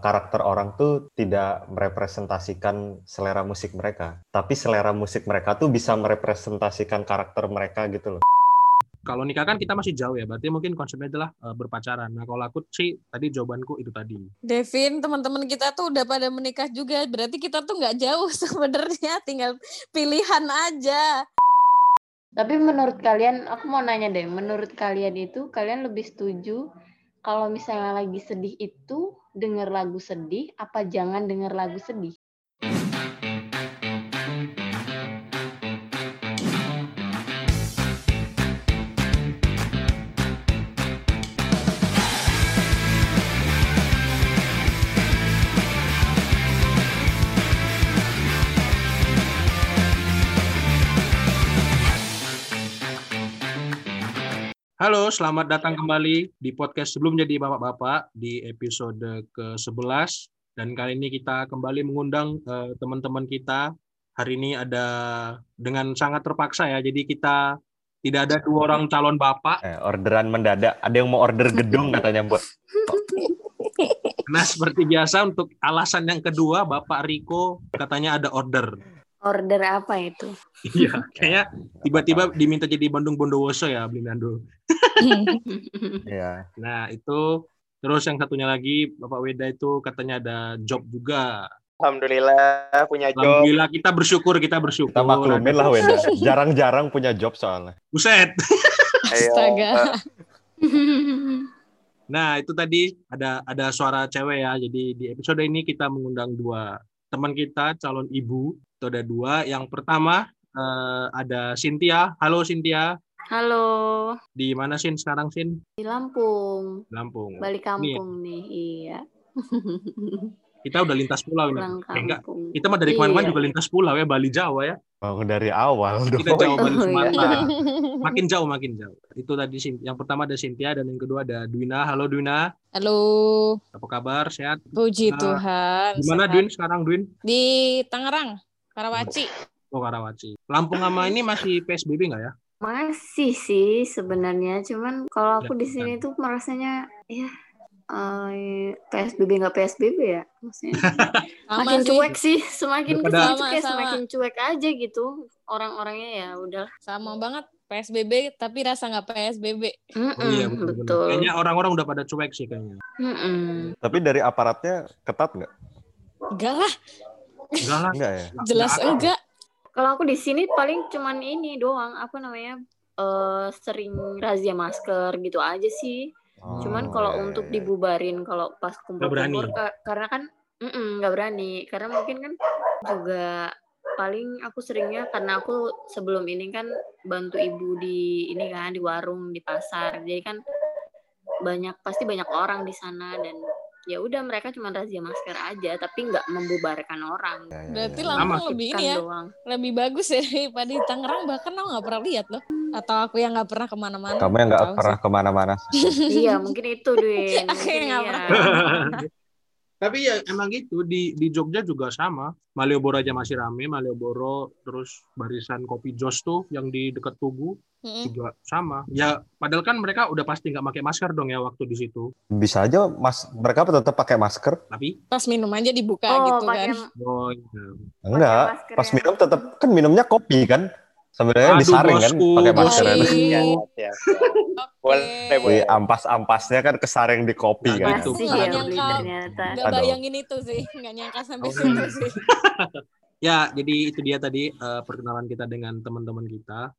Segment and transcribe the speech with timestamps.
[0.00, 7.06] karakter orang tuh tidak merepresentasikan selera musik mereka, tapi selera musik mereka tuh bisa merepresentasikan
[7.06, 8.22] karakter mereka gitu loh.
[9.00, 12.12] Kalau nikah kan kita masih jauh ya, berarti mungkin konsepnya adalah uh, berpacaran.
[12.12, 14.20] Nah kalau aku sih tadi jawabanku itu tadi.
[14.44, 19.56] Devin, teman-teman kita tuh udah pada menikah juga, berarti kita tuh nggak jauh sebenarnya, tinggal
[19.88, 21.24] pilihan aja.
[22.30, 26.70] Tapi menurut kalian, aku mau nanya deh, menurut kalian itu kalian lebih setuju
[27.20, 32.19] kalau misalnya lagi sedih itu denger lagu sedih apa jangan denger lagu sedih?
[54.80, 60.08] Halo, selamat datang kembali di podcast sebelum jadi bapak-bapak di episode ke-11
[60.56, 63.76] dan kali ini kita kembali mengundang uh, teman-teman kita.
[64.16, 64.88] Hari ini ada
[65.52, 66.80] dengan sangat terpaksa ya.
[66.80, 67.60] Jadi kita
[68.00, 69.60] tidak ada dua orang calon bapak.
[69.60, 70.80] Eh, orderan mendadak.
[70.80, 72.40] Ada yang mau order gedung katanya, buat.
[74.32, 78.80] Nah, seperti biasa untuk alasan yang kedua, Bapak Riko katanya ada order.
[79.20, 80.32] Order apa itu?
[80.64, 81.42] Iya, kayaknya
[81.84, 84.40] tiba-tiba diminta jadi Bandung Bondowoso ya, Blinando.
[86.04, 86.44] Iya.
[86.60, 87.48] Nah, itu
[87.80, 91.48] terus yang satunya lagi Bapak Weda itu katanya ada job juga.
[91.80, 93.24] Alhamdulillah punya job.
[93.24, 94.92] Alhamdulillah kita bersyukur, kita bersyukur.
[94.92, 95.96] Kita maklumin lah Weda.
[96.20, 97.80] Jarang-jarang punya job soalnya.
[97.88, 98.36] Buset.
[99.12, 99.96] Astaga.
[102.10, 104.58] Nah, itu tadi ada ada suara cewek ya.
[104.58, 106.74] Jadi di episode ini kita mengundang dua
[107.06, 108.58] teman kita calon ibu.
[108.80, 109.44] Itu ada dua.
[109.44, 110.24] Yang pertama
[110.56, 112.16] eh, ada Cynthia.
[112.16, 112.96] Halo Cynthia.
[113.28, 115.60] Halo, Di mana Sin sekarang Sin?
[115.76, 116.82] di Lampung.
[116.90, 117.36] Lampung.
[117.38, 118.98] Balik kampung nih, iya.
[120.66, 121.60] Kita udah lintas pulau ini.
[121.62, 122.26] Eh, enggak.
[122.26, 123.30] Kita mah dari ke mana-mana Iya.
[123.30, 124.76] juga lintas pulau ya, Bali Jawa ya.
[124.98, 126.18] Bangun dari awal dong.
[126.18, 126.82] Kita jauh Bali Oh, iya.
[126.82, 127.30] Sumatera.
[128.08, 128.96] Makin jauh, makin jauh.
[129.14, 131.86] Itu tadi Sin- yang pertama ada Cynthia dan yang kedua ada Dwina.
[131.86, 132.98] Halo Dwina, Halo,
[133.70, 134.26] apa kabar?
[134.28, 134.58] Sehat?
[134.66, 135.92] puji Nah, Tuhan.
[135.96, 136.32] Di mana sehat.
[136.34, 137.02] Dwin sekarang Dwin?
[137.22, 137.42] Di
[137.86, 138.42] Tangerang,
[138.72, 139.24] Karawaci.
[139.70, 140.34] Oh Karawaci.
[140.46, 142.32] Lampung sama ini masih PSBB nggak ya?
[142.60, 147.24] Masih sih sebenarnya, cuman kalau aku di sini tuh merasanya ya
[147.88, 150.76] eh, PSBB nggak PSBB ya, maksudnya
[151.48, 151.88] Sama makin sih.
[151.88, 153.72] cuek sih, semakin ke sini tuh Sama, kayak sama.
[153.80, 155.04] semakin cuek aja gitu
[155.48, 156.66] orang-orangnya ya udah.
[156.84, 159.62] Sama banget PSBB, tapi rasa nggak PSBB.
[159.96, 160.84] Oh iya betul.
[160.84, 161.06] betul.
[161.16, 162.76] Kayaknya orang-orang udah pada cuek sih kayaknya.
[163.00, 163.72] Mm-mm.
[163.80, 165.52] Tapi dari aparatnya ketat nggak?
[166.20, 166.72] Enggak lah,
[167.50, 167.92] Enggak lah.
[167.92, 168.26] Enggak ya?
[168.46, 168.90] Jelas nggak ada.
[168.94, 169.18] enggak.
[169.70, 172.58] Kalau aku di sini paling cuman ini doang, apa namanya?
[173.00, 176.12] eh, sering razia masker gitu aja sih.
[176.60, 177.52] Cuman Oh, kalau iya, untuk iya.
[177.56, 178.84] dibubarin kalau pas berani.
[178.84, 180.22] kumpul-kumpul ka- karena kan
[180.60, 182.32] nggak berani karena mungkin kan
[182.84, 183.48] juga
[183.96, 186.68] paling aku seringnya karena aku sebelum ini kan
[187.08, 190.36] bantu ibu di ini kan di warung di pasar jadi kan
[191.40, 193.36] banyak pasti banyak orang di sana dan
[193.90, 198.08] ya udah mereka cuma razia masker aja tapi nggak membubarkan orang Iya, iya, Berarti iya.
[198.08, 198.48] Lampung Sama.
[198.50, 201.22] lebih ini ya, doang lebih bagus ya daripada di Tangerang.
[201.26, 202.42] Bahkan aku nggak pernah lihat loh.
[202.70, 204.18] Atau aku yang nggak pernah ke mana-mana.
[204.20, 205.54] Kamu yang nggak pernah ke mana-mana.
[206.22, 208.12] iya mungkin itu Dwin Aku Mungkin yang nggak iya.
[208.28, 209.00] pernah.
[209.80, 212.30] Tapi ya emang gitu di di Jogja juga sama.
[212.52, 218.04] Malioboro aja masih rame, Malioboro terus barisan kopi Jos tuh yang di dekat Tugu Mm-mm.
[218.06, 218.84] juga sama.
[218.86, 222.12] Ya padahal kan mereka udah pasti nggak pakai masker dong ya waktu di situ.
[222.26, 224.54] Bisa aja mas mereka tetap pakai masker.
[224.66, 226.76] Tapi Pas minum aja dibuka oh gitu pakai kan.
[227.00, 227.64] oh iya.
[228.02, 230.68] Enggak, pas yang- minum tetap kan minumnya kopi kan.
[231.10, 232.68] Sebenarnya Aduh, disaring kan bosku, pakai bosku.
[232.70, 232.84] masker.
[233.18, 233.40] Iya.
[233.42, 233.42] Ya,
[233.80, 233.92] ya.
[234.80, 235.36] Boleh, Oke.
[235.36, 235.56] boleh.
[235.58, 238.00] Wih, ampas-ampasnya kan kesaring di kopi Nah, kan.
[238.00, 238.64] masih Nggak ya nyangka.
[238.64, 239.76] beli ternyata Gak Aduh.
[239.76, 241.88] bayangin itu sih, nggak nyangka sampai Oh, situ iya.
[241.90, 242.10] sih.
[243.20, 246.72] Ya, jadi itu dia tadi eh, perkenalan kita dengan teman-teman kita.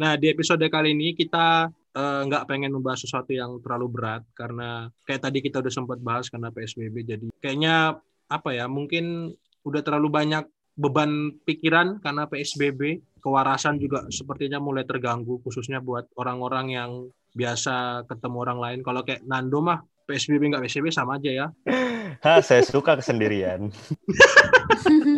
[0.00, 4.88] Nah, di episode kali ini kita eh, nggak pengen membahas sesuatu yang terlalu berat karena
[5.04, 6.96] kayak tadi kita udah sempat bahas karena PSBB.
[7.04, 8.00] Jadi kayaknya
[8.32, 8.64] apa ya?
[8.64, 10.48] Mungkin udah terlalu banyak
[10.80, 13.04] beban pikiran karena PSBB.
[13.20, 16.90] Kewarasan juga sepertinya mulai terganggu khususnya buat orang-orang yang
[17.36, 18.78] biasa ketemu orang lain.
[18.80, 21.46] Kalau kayak Nando mah PSBB nggak PSBB sama aja ya.
[22.24, 23.68] Hah, saya suka kesendirian.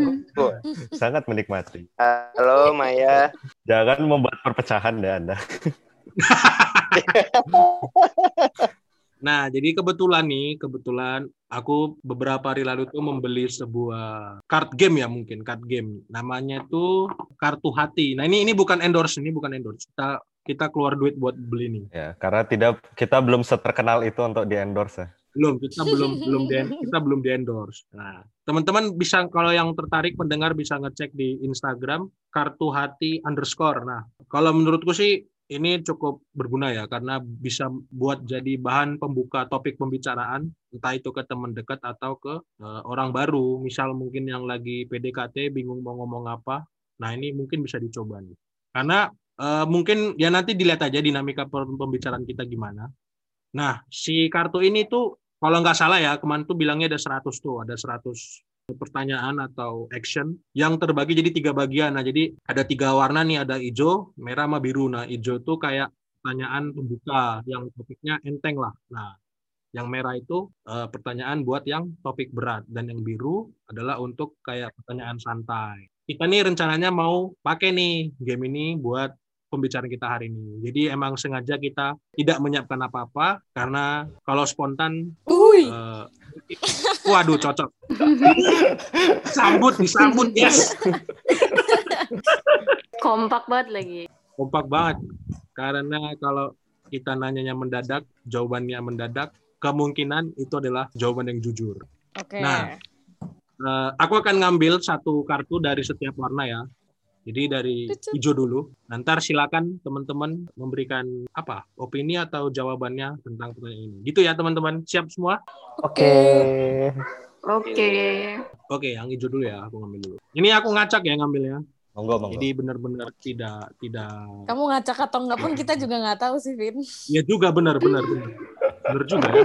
[1.00, 1.88] Sangat menikmati.
[1.98, 3.32] Halo Maya.
[3.66, 5.36] Jangan membuat perpecahan deh Anda.
[9.22, 15.06] Nah, jadi kebetulan nih, kebetulan aku beberapa hari lalu tuh membeli sebuah card game ya
[15.06, 16.02] mungkin, card game.
[16.10, 17.06] Namanya tuh
[17.38, 18.18] Kartu Hati.
[18.18, 19.86] Nah, ini ini bukan endorse, ini bukan endorse.
[19.94, 21.84] Kita kita keluar duit buat beli nih.
[21.94, 25.08] Ya, karena tidak kita belum seterkenal itu untuk di endorse ya.
[25.32, 26.56] Belum kita belum belum di,
[26.88, 27.88] kita belum di endorse.
[27.96, 33.84] Nah, teman-teman bisa kalau yang tertarik pendengar bisa ngecek di Instagram kartu hati underscore.
[33.84, 39.76] Nah, kalau menurutku sih ini cukup berguna ya karena bisa buat jadi bahan pembuka topik
[39.76, 44.88] pembicaraan entah itu ke teman dekat atau ke uh, orang baru misal mungkin yang lagi
[44.88, 46.64] PDKT bingung mau ngomong apa
[46.96, 48.36] nah ini mungkin bisa dicoba nih
[48.72, 49.12] karena
[49.42, 52.88] uh, mungkin ya nanti dilihat aja dinamika pembicaraan kita gimana
[53.52, 57.66] nah si kartu ini tuh kalau nggak salah ya kemarin tuh bilangnya ada 100 tuh
[57.66, 58.06] ada 100
[58.78, 61.98] pertanyaan atau action yang terbagi jadi tiga bagian.
[61.98, 64.86] Nah, jadi ada tiga warna nih, ada hijau, merah, sama biru.
[64.86, 65.90] Nah, hijau tuh kayak
[66.22, 68.70] pertanyaan pembuka yang topiknya enteng lah.
[68.94, 69.18] Nah,
[69.72, 74.70] yang merah itu uh, pertanyaan buat yang topik berat dan yang biru adalah untuk kayak
[74.76, 75.88] pertanyaan santai.
[76.04, 79.10] Kita nih rencananya mau pakai nih game ini buat
[79.52, 80.64] pembicaraan kita hari ini.
[80.64, 86.08] Jadi emang sengaja kita tidak menyiapkan apa-apa karena kalau spontan uh,
[87.04, 87.68] Waduh, cocok.
[89.36, 90.72] Sambut, disambut, yes.
[93.04, 94.02] Kompak banget lagi.
[94.38, 94.96] Kompak banget.
[95.52, 96.56] Karena kalau
[96.88, 101.76] kita nanyanya mendadak, jawabannya mendadak, kemungkinan itu adalah jawaban yang jujur.
[102.16, 102.38] Oke.
[102.40, 102.76] Nah,
[103.60, 106.60] uh, aku akan ngambil satu kartu dari setiap warna ya.
[107.22, 108.60] Jadi dari hijau dulu.
[108.90, 113.98] Nanti silakan teman-teman memberikan apa opini atau jawabannya tentang pertanyaan ini.
[114.02, 114.82] Gitu ya teman-teman.
[114.82, 115.38] Siap semua?
[115.86, 116.10] Oke.
[117.42, 117.90] Oke.
[118.70, 119.66] Oke, yang hijau dulu ya.
[119.66, 120.16] Aku ngambil dulu.
[120.34, 121.58] Ini aku ngacak ya ngambilnya.
[121.92, 122.34] Monggo, monggo.
[122.40, 124.24] Jadi benar-benar tidak tidak.
[124.48, 126.80] Kamu ngacak atau enggak pun kita juga nggak tahu sih, Vin.
[127.12, 128.30] Iya juga benar benar benar.
[128.80, 129.44] Benar juga ya.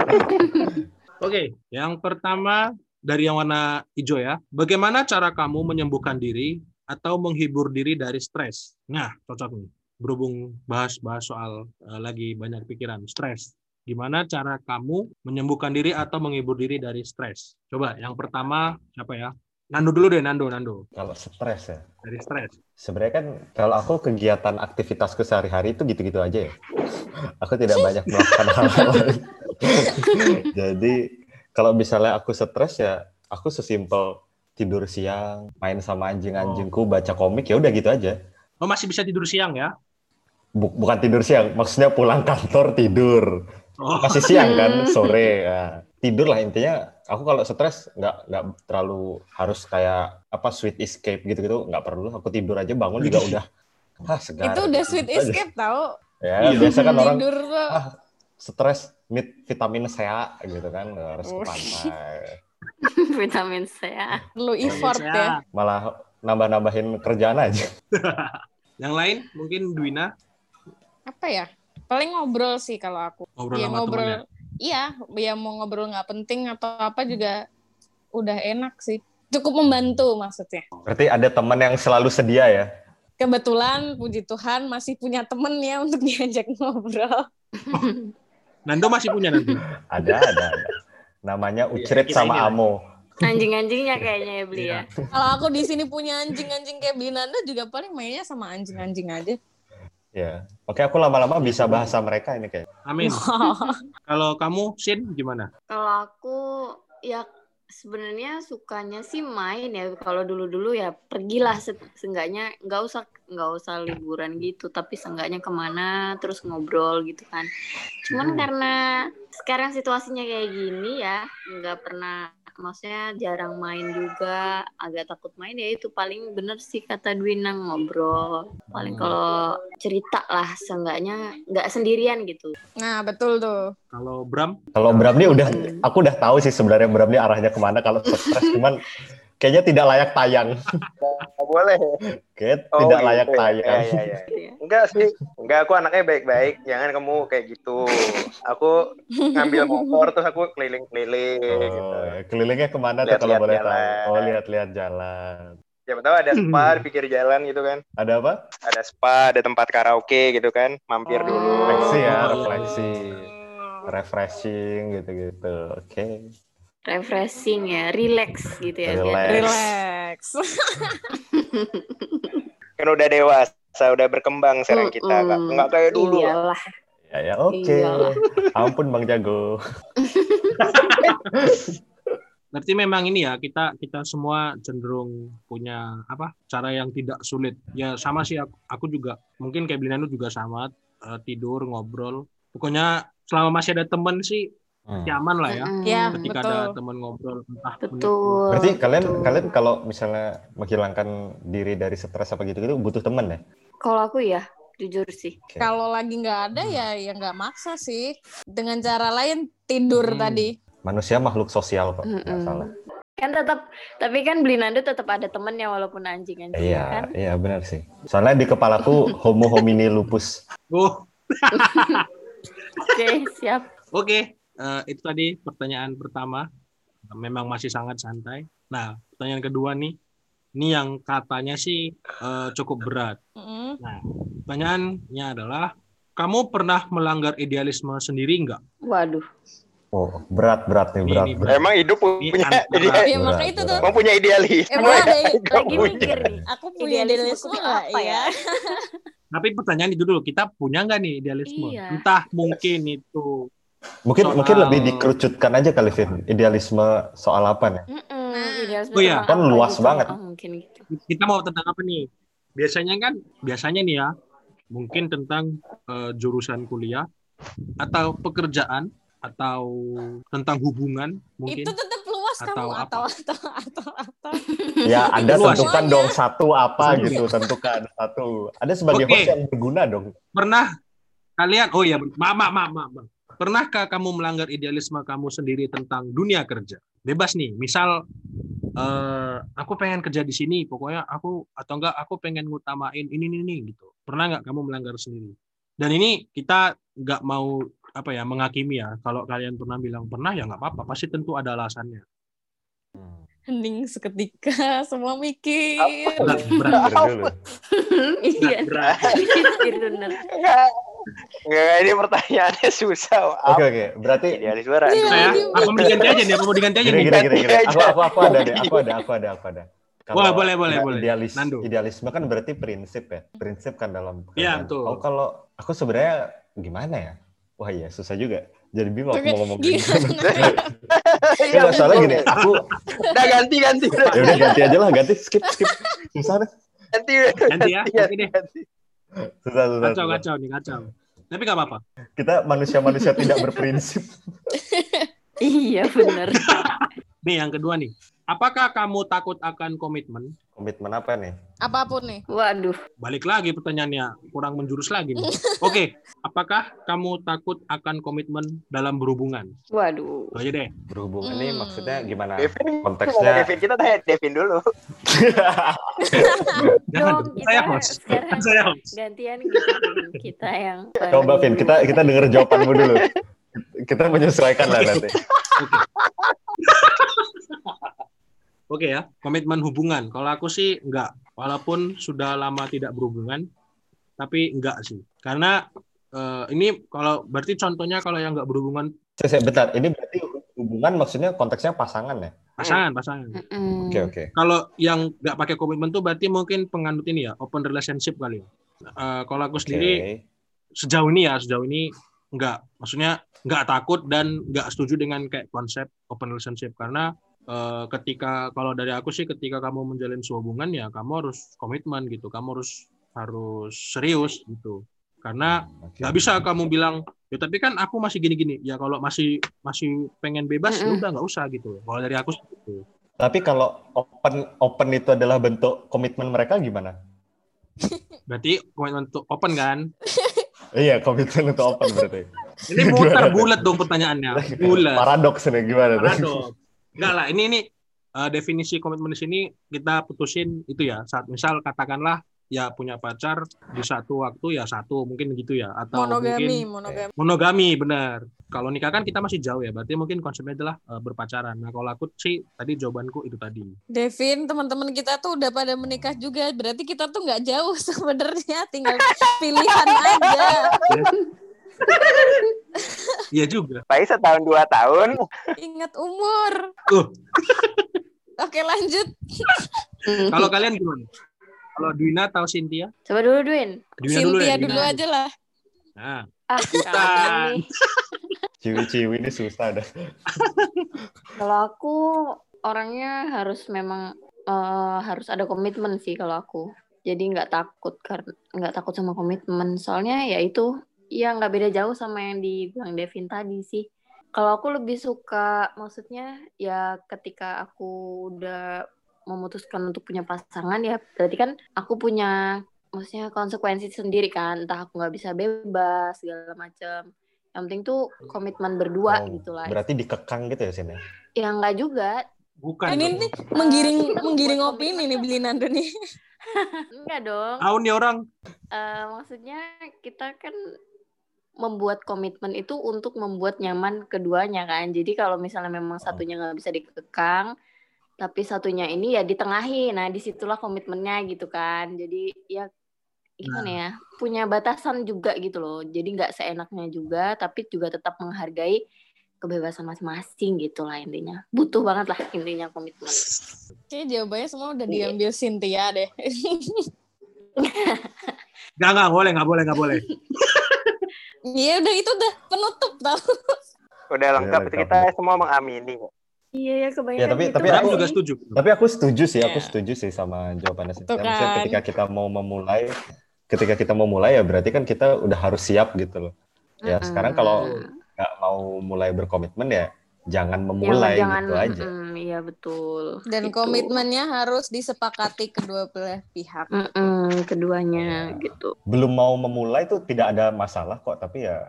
[1.20, 2.72] Oke, yang pertama
[3.04, 4.40] dari yang warna hijau ya.
[4.48, 8.72] Bagaimana cara kamu menyembuhkan diri atau menghibur diri dari stres.
[8.88, 9.68] Nah, cocok nih.
[10.00, 13.52] Berhubung bahas-bahas soal uh, lagi banyak pikiran, stres.
[13.84, 17.56] Gimana cara kamu menyembuhkan diri atau menghibur diri dari stres?
[17.68, 19.30] Coba, yang pertama siapa ya?
[19.68, 20.88] Nando dulu deh, Nando, Nando.
[20.96, 21.78] Kalau stres ya?
[22.00, 22.56] Dari stres.
[22.72, 26.52] Sebenarnya kan kalau aku kegiatan aktivitasku sehari-hari itu gitu-gitu aja ya.
[27.44, 28.90] Aku tidak banyak melakukan hal-hal.
[30.58, 30.94] Jadi
[31.50, 34.22] kalau misalnya aku stres ya, aku sesimpel
[34.58, 36.90] tidur siang, main sama anjing-anjingku, Oh.
[36.90, 38.18] baca komik, ya udah gitu aja.
[38.58, 39.78] Oh, masih bisa tidur siang ya?
[40.50, 43.46] Bu- bukan tidur siang, maksudnya pulang kantor tidur.
[43.78, 45.46] Oh, Masih siang kan, sore.
[45.46, 45.62] Ya.
[45.98, 46.90] Tidur lah intinya.
[47.06, 52.10] Aku kalau stres nggak nggak terlalu harus kayak apa sweet escape gitu-gitu nggak perlu.
[52.10, 53.44] Aku tidur aja bangun juga udah
[54.10, 54.50] ah segar.
[54.50, 55.22] Itu udah Gitu sweet aja.
[55.22, 55.82] escape tahu.
[56.18, 56.58] Ya Iya.
[56.58, 57.84] biasa kan orang Tidur ah
[58.34, 58.80] stres
[59.46, 59.98] vitamin C
[60.44, 61.42] gitu kan harus ke Oh.
[61.42, 62.18] pantai.
[63.18, 63.90] Vitamin C.
[63.90, 64.22] ya.
[64.34, 65.42] perlu effort ya.
[65.50, 67.66] Malah nambah-nambahin kerjaan aja.
[68.82, 70.14] Yang lain mungkin Dwina
[71.02, 71.46] Apa ya?
[71.88, 73.24] Paling ngobrol sih kalau aku.
[73.34, 74.04] ngobrol Iya sama ngobrol.
[74.04, 74.18] temannya.
[74.58, 74.82] Iya,
[75.14, 77.48] ya mau ngobrol nggak penting atau apa juga
[78.12, 79.00] udah enak sih.
[79.32, 80.68] Cukup membantu maksudnya.
[80.84, 82.64] Berarti ada teman yang selalu sedia ya.
[83.18, 87.26] Kebetulan puji Tuhan masih punya temen ya untuk diajak ngobrol.
[88.68, 89.56] Nando masih punya nanti.
[89.88, 90.77] Ada, ada, ada.
[91.22, 92.46] Namanya Iya, Ucrit sama ini.
[92.46, 92.70] Amo.
[93.18, 94.80] Anjing-anjingnya kayaknya ya beli ya.
[95.12, 99.34] Kalau aku di sini punya anjing-anjing kayak Binanda juga paling mainnya sama anjing-anjing aja.
[100.14, 100.46] Ya.
[100.64, 102.70] Oke, aku lama-lama bisa bahasa mereka ini kayak.
[102.86, 103.10] Amin.
[104.08, 105.50] Kalau kamu, Sin, gimana?
[105.66, 106.38] Kalau aku
[107.02, 107.26] ya
[107.68, 109.92] sebenarnya sukanya sih main ya.
[110.00, 115.52] Kalau dulu-dulu ya pergilah se- seenggaknya nggak usah nggak usah liburan gitu, tapi seenggaknya ke
[115.52, 117.44] mana terus ngobrol gitu kan.
[118.08, 118.38] Cuman Hmm.
[118.40, 118.72] karena
[119.32, 121.28] sekarang situasinya kayak gini ya,
[121.60, 127.14] nggak pernah maksudnya jarang main juga, agak takut main ya itu paling bener sih kata
[127.14, 128.50] Dwina ngobrol.
[128.68, 129.02] Paling Hmm.
[129.02, 129.30] kalau
[129.78, 132.52] cerita lah seenggaknya nggak sendirian gitu.
[132.76, 133.78] Nah, betul tuh.
[133.88, 134.58] Kalau Bram?
[134.74, 135.80] Kalau Bram nih udah, Hmm.
[135.80, 138.18] aku udah tahu sih sebenarnya Bram nih arahnya ke mana kalau stres,
[138.54, 138.82] cuman
[139.38, 140.48] kayaknya tidak layak tayang.
[140.58, 141.78] Nggak boleh.
[142.34, 143.34] Kayak Oh, tidak gitu layak ya.
[143.34, 143.64] tayang.
[143.64, 143.80] Iya.
[143.88, 144.50] Gitu ya.
[144.58, 145.08] Enggak sih.
[145.34, 146.54] Enggak, aku anaknya baik-baik.
[146.62, 147.78] Jangan kamu kayak gitu.
[148.44, 148.70] Aku
[149.08, 151.80] ngambil motor terus aku keliling-keliling gitu.
[151.80, 152.22] Oh, ya.
[152.26, 153.72] kelilingnya ke mana tuh kalau boleh jalan.
[153.72, 154.10] tahu?
[154.10, 155.42] Oh, lihat-lihat jalan.
[155.88, 157.78] Siapa tahu ada spa di pinggir jalan gitu kan.
[157.96, 158.32] Ada apa?
[158.60, 160.76] Ada spa, ada tempat karaoke gitu kan.
[160.84, 161.64] Mampir dulu.
[161.64, 162.28] Refleksi ya, Oh.
[162.36, 162.90] refleksi.
[163.88, 165.56] Refreshing gitu-gitu.
[165.72, 166.28] Oke.
[166.88, 168.96] Refreshing ya, relax gitu ya.
[168.96, 169.30] biar- Relax.
[169.36, 170.20] Relax.
[172.78, 175.04] Kan udah dewasa, udah berkembang sekarang kita.
[175.22, 176.22] Nggak, nggak kayak dulu.
[176.22, 176.60] Iyalah.
[177.08, 177.56] Ya ya, oke.
[177.58, 178.14] Iyalah.
[178.54, 179.58] Ampun Bang Jago.
[182.48, 187.60] Berarti memang ini ya kita kita semua cenderung punya apa cara yang tidak sulit.
[187.76, 190.72] Ya sama sih aku, aku juga mungkin kayak Blinanu juga sama
[191.04, 192.24] eh, tidur ngobrol.
[192.56, 194.48] Pokoknya selama masih ada temen sih
[194.88, 195.04] Hmm.
[195.04, 195.64] nyaman lah ya.
[195.84, 196.56] Ya, Ketika betul.
[196.56, 198.40] ada teman ngobrol entah Betul.
[198.48, 199.24] Berarti kalian betul.
[199.26, 200.24] kalian kalau misalnya
[200.56, 201.08] menghilangkan
[201.44, 203.38] diri dari stres apa gitu gitu butuh teman ya?
[203.78, 204.42] Kalau aku ya,
[204.80, 205.36] jujur sih.
[205.44, 205.60] Oke.
[205.60, 206.72] Kalau lagi nggak ada Hmm.
[206.72, 208.16] ya ya nggak maksa sih.
[208.48, 210.20] Dengan cara lain tidur Hmm.
[210.20, 210.48] tadi.
[210.82, 212.40] Manusia makhluk sosial kok, nggak Mm-mm.
[212.48, 212.68] salah.
[213.18, 213.66] Kan tetap,
[213.98, 217.04] tapi kan Blinando tetap ada temennya walaupun anjing-anjing Iya, kan.
[217.18, 217.82] iya benar sih.
[218.06, 220.46] Soalnya di kepalaku homo homini lupus.
[220.70, 221.02] Oh,
[222.78, 223.62] Oke, siap.
[223.90, 224.37] oke.
[224.58, 226.50] Eh, itu tadi pertanyaan pertama.
[227.10, 228.42] Memang masih sangat santai.
[228.68, 229.94] Nah, pertanyaan kedua nih.
[230.50, 233.16] Ini yang katanya sih eh, cukup berat.
[233.32, 233.78] Mm-mm.
[233.78, 233.98] Nah,
[234.42, 235.66] pertanyaannya adalah,
[236.12, 238.58] kamu pernah melanggar idealisme sendiri nggak?
[238.80, 239.22] Waduh.
[239.88, 241.24] Oh, berat berat nih, berat.
[241.24, 241.52] ini berat.
[241.56, 243.76] Emang hidup Ini punya antara- ide- Ya makanya itu tuh.
[243.78, 244.66] emang punya idealis.
[244.68, 245.88] Emang ada Nggak Lagi punya.
[245.88, 246.38] mikir nih.
[246.44, 248.22] aku punya Idealisme idealisme apa ya?
[249.28, 251.68] Tapi pertanyaan itu dulu, kita punya nggak nih idealisme?
[251.70, 251.84] Iya.
[251.90, 253.24] Entah mungkin itu
[254.02, 256.26] Mungkin Soal- mungkin lebih dikerucutkan aja kali Vin.
[256.26, 256.82] Idealisme
[257.14, 257.84] soal apa nih?
[257.86, 258.56] Nah.
[258.58, 259.22] idealisme Oh iya.
[259.22, 259.86] Kan luas gitu.
[259.86, 260.06] banget.
[260.10, 260.80] Oh, mungkin gitu.
[261.06, 262.10] kita mau tentang apa nih?
[262.52, 264.08] Biasanya kan, biasanya nih ya,
[264.68, 267.06] mungkin tentang eh, jurusan kuliah
[267.78, 269.62] atau pekerjaan atau
[270.28, 271.62] tentang hubungan mungkin.
[271.62, 272.82] Itu tetap luas Atau kamu apa?
[272.82, 274.32] atau atau atau atau.
[274.84, 275.54] Ya, Anda Luas.
[275.54, 275.92] tentukan Semuanya.
[275.94, 277.04] dong satu apa Semuanya.
[277.06, 278.26] gitu, tentukan satu.
[278.58, 279.14] Ada sebagai Oke.
[279.14, 280.04] host yang berguna dong.
[280.30, 280.64] Pernah
[281.34, 282.90] kalian, oh ya, maaf, maaf, maaf, maaf.
[282.90, 283.06] maaf.
[283.38, 286.82] Pernahkah kamu melanggar idealisme kamu sendiri tentang dunia kerja?
[287.06, 288.02] Bebas nih, misal
[288.74, 293.46] eh, aku pengen kerja di sini, pokoknya aku atau enggak aku pengen ngutamain ini ini,
[293.46, 293.94] ini gitu.
[294.02, 295.38] Pernah nggak kamu melanggar sendiri?
[295.78, 297.62] Dan ini kita nggak mau
[297.94, 298.98] apa ya menghakimi ya.
[299.06, 302.02] Kalau kalian pernah bilang pernah ya nggak apa-apa, pasti tentu ada alasannya.
[303.46, 305.78] Hening seketika semua mikir.
[306.18, 307.24] Berat, berat, dulu.
[308.20, 308.66] Iya.
[308.66, 308.98] berat.
[309.62, 310.10] Bener.
[311.46, 311.76] Enggak.
[311.82, 313.20] Ini pertanyaannya susah.
[313.54, 314.66] Oke oke, berarti Idealis.
[314.68, 315.06] Iya.
[315.08, 316.34] Saya, apa mau diganti aja nih?
[316.36, 317.02] Apa mau diganti aja nih?
[317.02, 317.52] gini gini gini.
[317.52, 319.62] Ganti Aku aku aku ada deh, aku ada aku ada aku ada.
[320.08, 321.00] Kalau Wah, boleh, boleh, ide- boleh.
[321.04, 321.60] Idealis, Nando.
[321.60, 324.24] idealisme kan berarti prinsip ya, prinsip kan dalam.
[324.32, 324.88] Iya, betul.
[324.88, 327.12] Oh, kalau aku sebenarnya gimana ya?
[327.60, 328.48] Wah iya susah juga.
[328.72, 329.82] Jadi bingung aku mau ngomong gini.
[331.38, 332.50] Iya, Enggak soalnya gini, aku
[333.12, 333.86] Udah ganti ganti.
[333.92, 335.68] Udah ya udah ganti aja lah, ganti skip skip.
[336.16, 336.50] Susah deh.
[336.88, 337.12] ganti.
[337.36, 338.28] Ganti ya, oke deh.
[338.32, 338.60] ganti.
[339.42, 339.88] Susah susah.
[339.92, 340.14] Kacau, susah.
[340.18, 340.80] kacau nih, kacau.
[341.28, 341.78] Tapi nggak apa-apa.
[342.16, 344.04] Kita manusia-manusia tidak berprinsip.
[345.38, 346.34] Iya bener.
[347.22, 347.94] Nih yang kedua nih.
[348.28, 350.36] Apakah kamu takut akan komitmen?
[350.52, 351.32] Komitmen apa nih?
[351.56, 352.20] Apa pun nih.
[352.28, 352.76] Waduh.
[352.94, 355.24] Balik lagi pertanyaannya, kurang menjurus lagi nih.
[355.58, 359.48] Oke, apakah kamu takut akan komitmen dalam berhubungan?
[359.66, 360.28] Waduh.
[360.28, 360.68] Itu aja deh.
[360.84, 361.58] Berhubungan ini Hmm.
[361.58, 362.32] maksudnya gimana?
[362.36, 364.56] Devin, Konteksnya- Devin kita tanya Devin dulu.
[366.86, 367.34] Jangan, Dong, dong.
[367.40, 367.90] saya kita host.
[367.96, 368.90] sekarang Saya host.
[368.92, 369.58] gantian gitu
[370.20, 372.94] kita yang Coba Vin, kita kita denger jawabanmu dulu.
[373.82, 375.08] Kita menyesuaikan lah nanti.
[378.68, 380.12] Oke ya, komitmen hubungan.
[380.12, 381.16] Kalau aku sih enggak.
[381.32, 383.48] Walaupun sudah lama tidak berhubungan,
[384.18, 385.00] tapi enggak sih.
[385.24, 385.64] Karena
[386.12, 390.18] eh, ini kalau berarti contohnya kalau yang enggak berhubungan Saya, bentar, ini berarti
[390.54, 392.30] hubungan maksudnya konteksnya pasangan ya?
[392.58, 393.28] pasangan, pasangan.
[393.86, 394.22] Oke oke.
[394.34, 398.46] Kalau yang nggak pakai komitmen tuh berarti mungkin penganut ini ya, open relationship kali ya.
[398.82, 399.64] Eh, kalau aku Oke.
[399.70, 400.22] sendiri
[400.74, 401.90] sejauh ini ya, sejauh ini
[402.34, 407.14] nggak, maksudnya nggak takut dan nggak setuju dengan kayak konsep open relationship karena
[407.48, 412.04] eh, ketika kalau dari aku sih ketika kamu menjalin sebuah hubungan ya kamu harus komitmen
[412.12, 412.86] gitu, kamu harus
[413.16, 414.84] harus serius gitu.
[415.18, 415.98] Karena Oke.
[415.98, 420.46] nggak bisa kamu bilang ya tapi kan aku masih gini-gini ya kalau masih masih pengen
[420.46, 421.02] bebas ya Mm-mm.
[421.02, 422.86] udah nggak usah gitu kalau dari aku sih gitu.
[423.18, 427.02] Tapi kalau open open itu adalah bentuk komitmen mereka gimana?
[428.30, 429.78] berarti komitmen untuk open kan
[430.76, 432.22] Iya, komitmen untuk open berarti.
[432.68, 434.32] Ini muter bulat dong pertanyaannya.
[434.60, 434.96] Bulat.
[435.00, 436.04] Paradoks nih gimana tuh?
[436.04, 436.67] Paradoks.
[436.98, 437.60] Enggak lah, ini ini
[438.18, 439.40] eh, definisi komitmen di sini
[439.70, 441.06] kita putusin itu ya.
[441.06, 443.44] Saat misal katakanlah ya punya pacar
[443.76, 447.12] di satu waktu ya satu mungkin gitu ya atau monogami, mungkin monogami.
[447.14, 448.18] monogami benar.
[448.48, 451.54] Kalau nikah kan kita masih jauh ya, berarti mungkin konsepnya adalah eh, berpacaran.
[451.54, 453.62] Nah, kalau aku sih tadi jawabanku itu tadi.
[453.86, 456.48] Devin, teman-teman kita tuh udah pada menikah juga.
[456.50, 458.96] Berarti kita tuh nggak jauh sebenarnya, tinggal
[459.38, 460.50] pilihan aja.
[463.28, 463.84] Iya juga.
[463.84, 465.18] Paling setahun dua tahun.
[465.54, 466.72] Ingat umur.
[466.86, 467.12] Tuh,
[468.38, 469.06] Oke, lanjut.
[470.30, 471.04] kalau kalian gimana?
[471.74, 472.88] Kalau Dwina atau Cynthia?
[473.02, 473.82] Coba dulu Duin.
[473.98, 474.56] Dwina dulu Cynthia ya.
[474.58, 475.28] dulu aja lah.
[475.94, 477.60] Nah, Ah, Bukan.
[478.58, 479.86] Ciwi-ciwi ini susah dah.
[481.36, 481.96] Kalau aku
[482.64, 486.72] orangnya harus memang eh, harus ada komitmen sih kalau aku.
[487.04, 489.76] Jadi nggak takut karena nggak takut sama komitmen.
[489.76, 493.84] Soalnya ya itu ya nggak beda jauh sama yang dibilang Devin tadi sih.
[494.28, 497.88] Kalau aku lebih suka, maksudnya ya ketika aku
[498.30, 498.84] udah
[499.24, 504.96] memutuskan untuk punya pasangan ya berarti kan aku punya maksudnya konsekuensi sendiri kan entah aku
[504.96, 507.12] nggak bisa bebas segala macam
[507.52, 510.96] yang penting tuh komitmen berdua Oh, gitu lah Berarti dikekang gitu ya sini.
[511.36, 512.24] ya nggak juga
[512.58, 512.90] Bukan.
[512.90, 515.92] Ini nih menggiring menggiring opini nih beli Nando nih.
[516.96, 518.16] enggak dong Tahu nih orang.
[518.66, 519.60] Eh, maksudnya
[520.00, 520.54] kita kan
[521.58, 524.94] membuat komitmen itu untuk membuat nyaman keduanya kan.
[524.94, 527.58] Jadi kalau misalnya memang satunya nggak bisa dikekang
[528.14, 529.90] tapi satunya ini ya ditengahi.
[529.90, 531.98] Nah di situlah komitmennya gitu kan.
[531.98, 532.70] Jadi ya
[533.38, 533.88] gimana ya
[534.18, 535.82] punya batasan juga gitu loh.
[535.82, 538.86] Jadi nggak seenaknya juga tapi juga tetap menghargai
[539.38, 541.42] kebebasan masing-masing gitu lah intinya.
[541.50, 543.10] Butuh banget lah intinya komitmen.
[543.90, 544.94] Kayaknya jawabannya semua udah Iya.
[545.10, 546.08] diambil Cynthia deh.
[548.78, 549.98] Gak, gak boleh, gak boleh, gak boleh.
[551.40, 553.20] Iya udah itu udah penutup tau.
[554.08, 554.88] Udah lengkap itu lengkap.
[554.88, 556.12] kita semua mengamini kok.
[556.48, 558.32] iya ya kebanyakan Ya, tapi- gitu tapi aku- juga setuju.
[558.48, 559.66] Tapi aku setuju sih, aku Iya.
[559.68, 561.04] setuju sih sama jawabannya sih.
[561.04, 561.56] Tuh Maksudnya kan.
[561.60, 562.88] ketika kita mau memulai,
[563.44, 566.32] ketika kita mau mulai ya berarti kan kita udah harus siap gitu loh.
[566.80, 567.68] Ya sekarang kalau
[568.16, 569.92] nggak mau mulai berkomitmen ya
[570.28, 571.82] jangan memulai jangan, gitu aja.
[571.82, 573.56] mm, iya betul Dan Gitu.
[573.56, 576.68] komitmennya harus disepakati kedua belah pihak.
[576.68, 578.38] Mm-mm, keduanya Iya.
[578.38, 578.76] gitu.
[578.82, 581.64] Belum mau memulai itu tidak ada masalah kok, tapi ya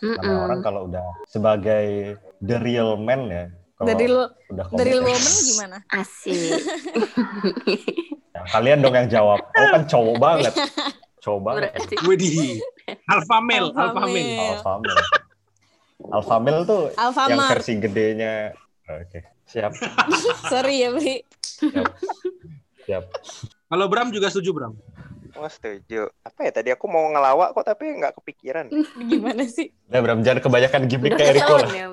[0.00, 0.42] namanya Mm-mm.
[0.42, 1.86] orang kalau udah sebagai
[2.38, 3.44] the real man ya.
[3.74, 5.76] Kalau Dari lo udah dari komitmen, woman gimana?
[5.88, 6.54] Asik.
[8.32, 9.38] ya, kalian dong yang jawab.
[9.48, 10.54] Aku kan cowok banget.
[11.22, 11.60] Cowok banget.
[11.70, 12.58] Berarti Widih.
[13.12, 14.22] Alpha male, Alpha male.
[14.40, 15.02] Alpha male.
[16.10, 17.52] Alpha male tuh yang Alfamart.
[17.60, 18.50] versi gedenya.
[18.90, 19.72] Oke, siap.
[20.52, 21.22] Sorry ya Bri.
[21.42, 21.92] Siap.
[22.84, 23.04] siap.
[23.70, 24.74] Kalau Bram juga setuju, Bram.
[25.32, 26.12] Oh, setuju.
[26.20, 28.68] Apa ya tadi aku mau ngelawak kok tapi nggak kepikiran.
[29.10, 29.72] Gimana sih?
[29.88, 31.70] Nah, Bram, jangan kebanyakan gimmick kayak Rico lah.
[31.72, 31.86] ya.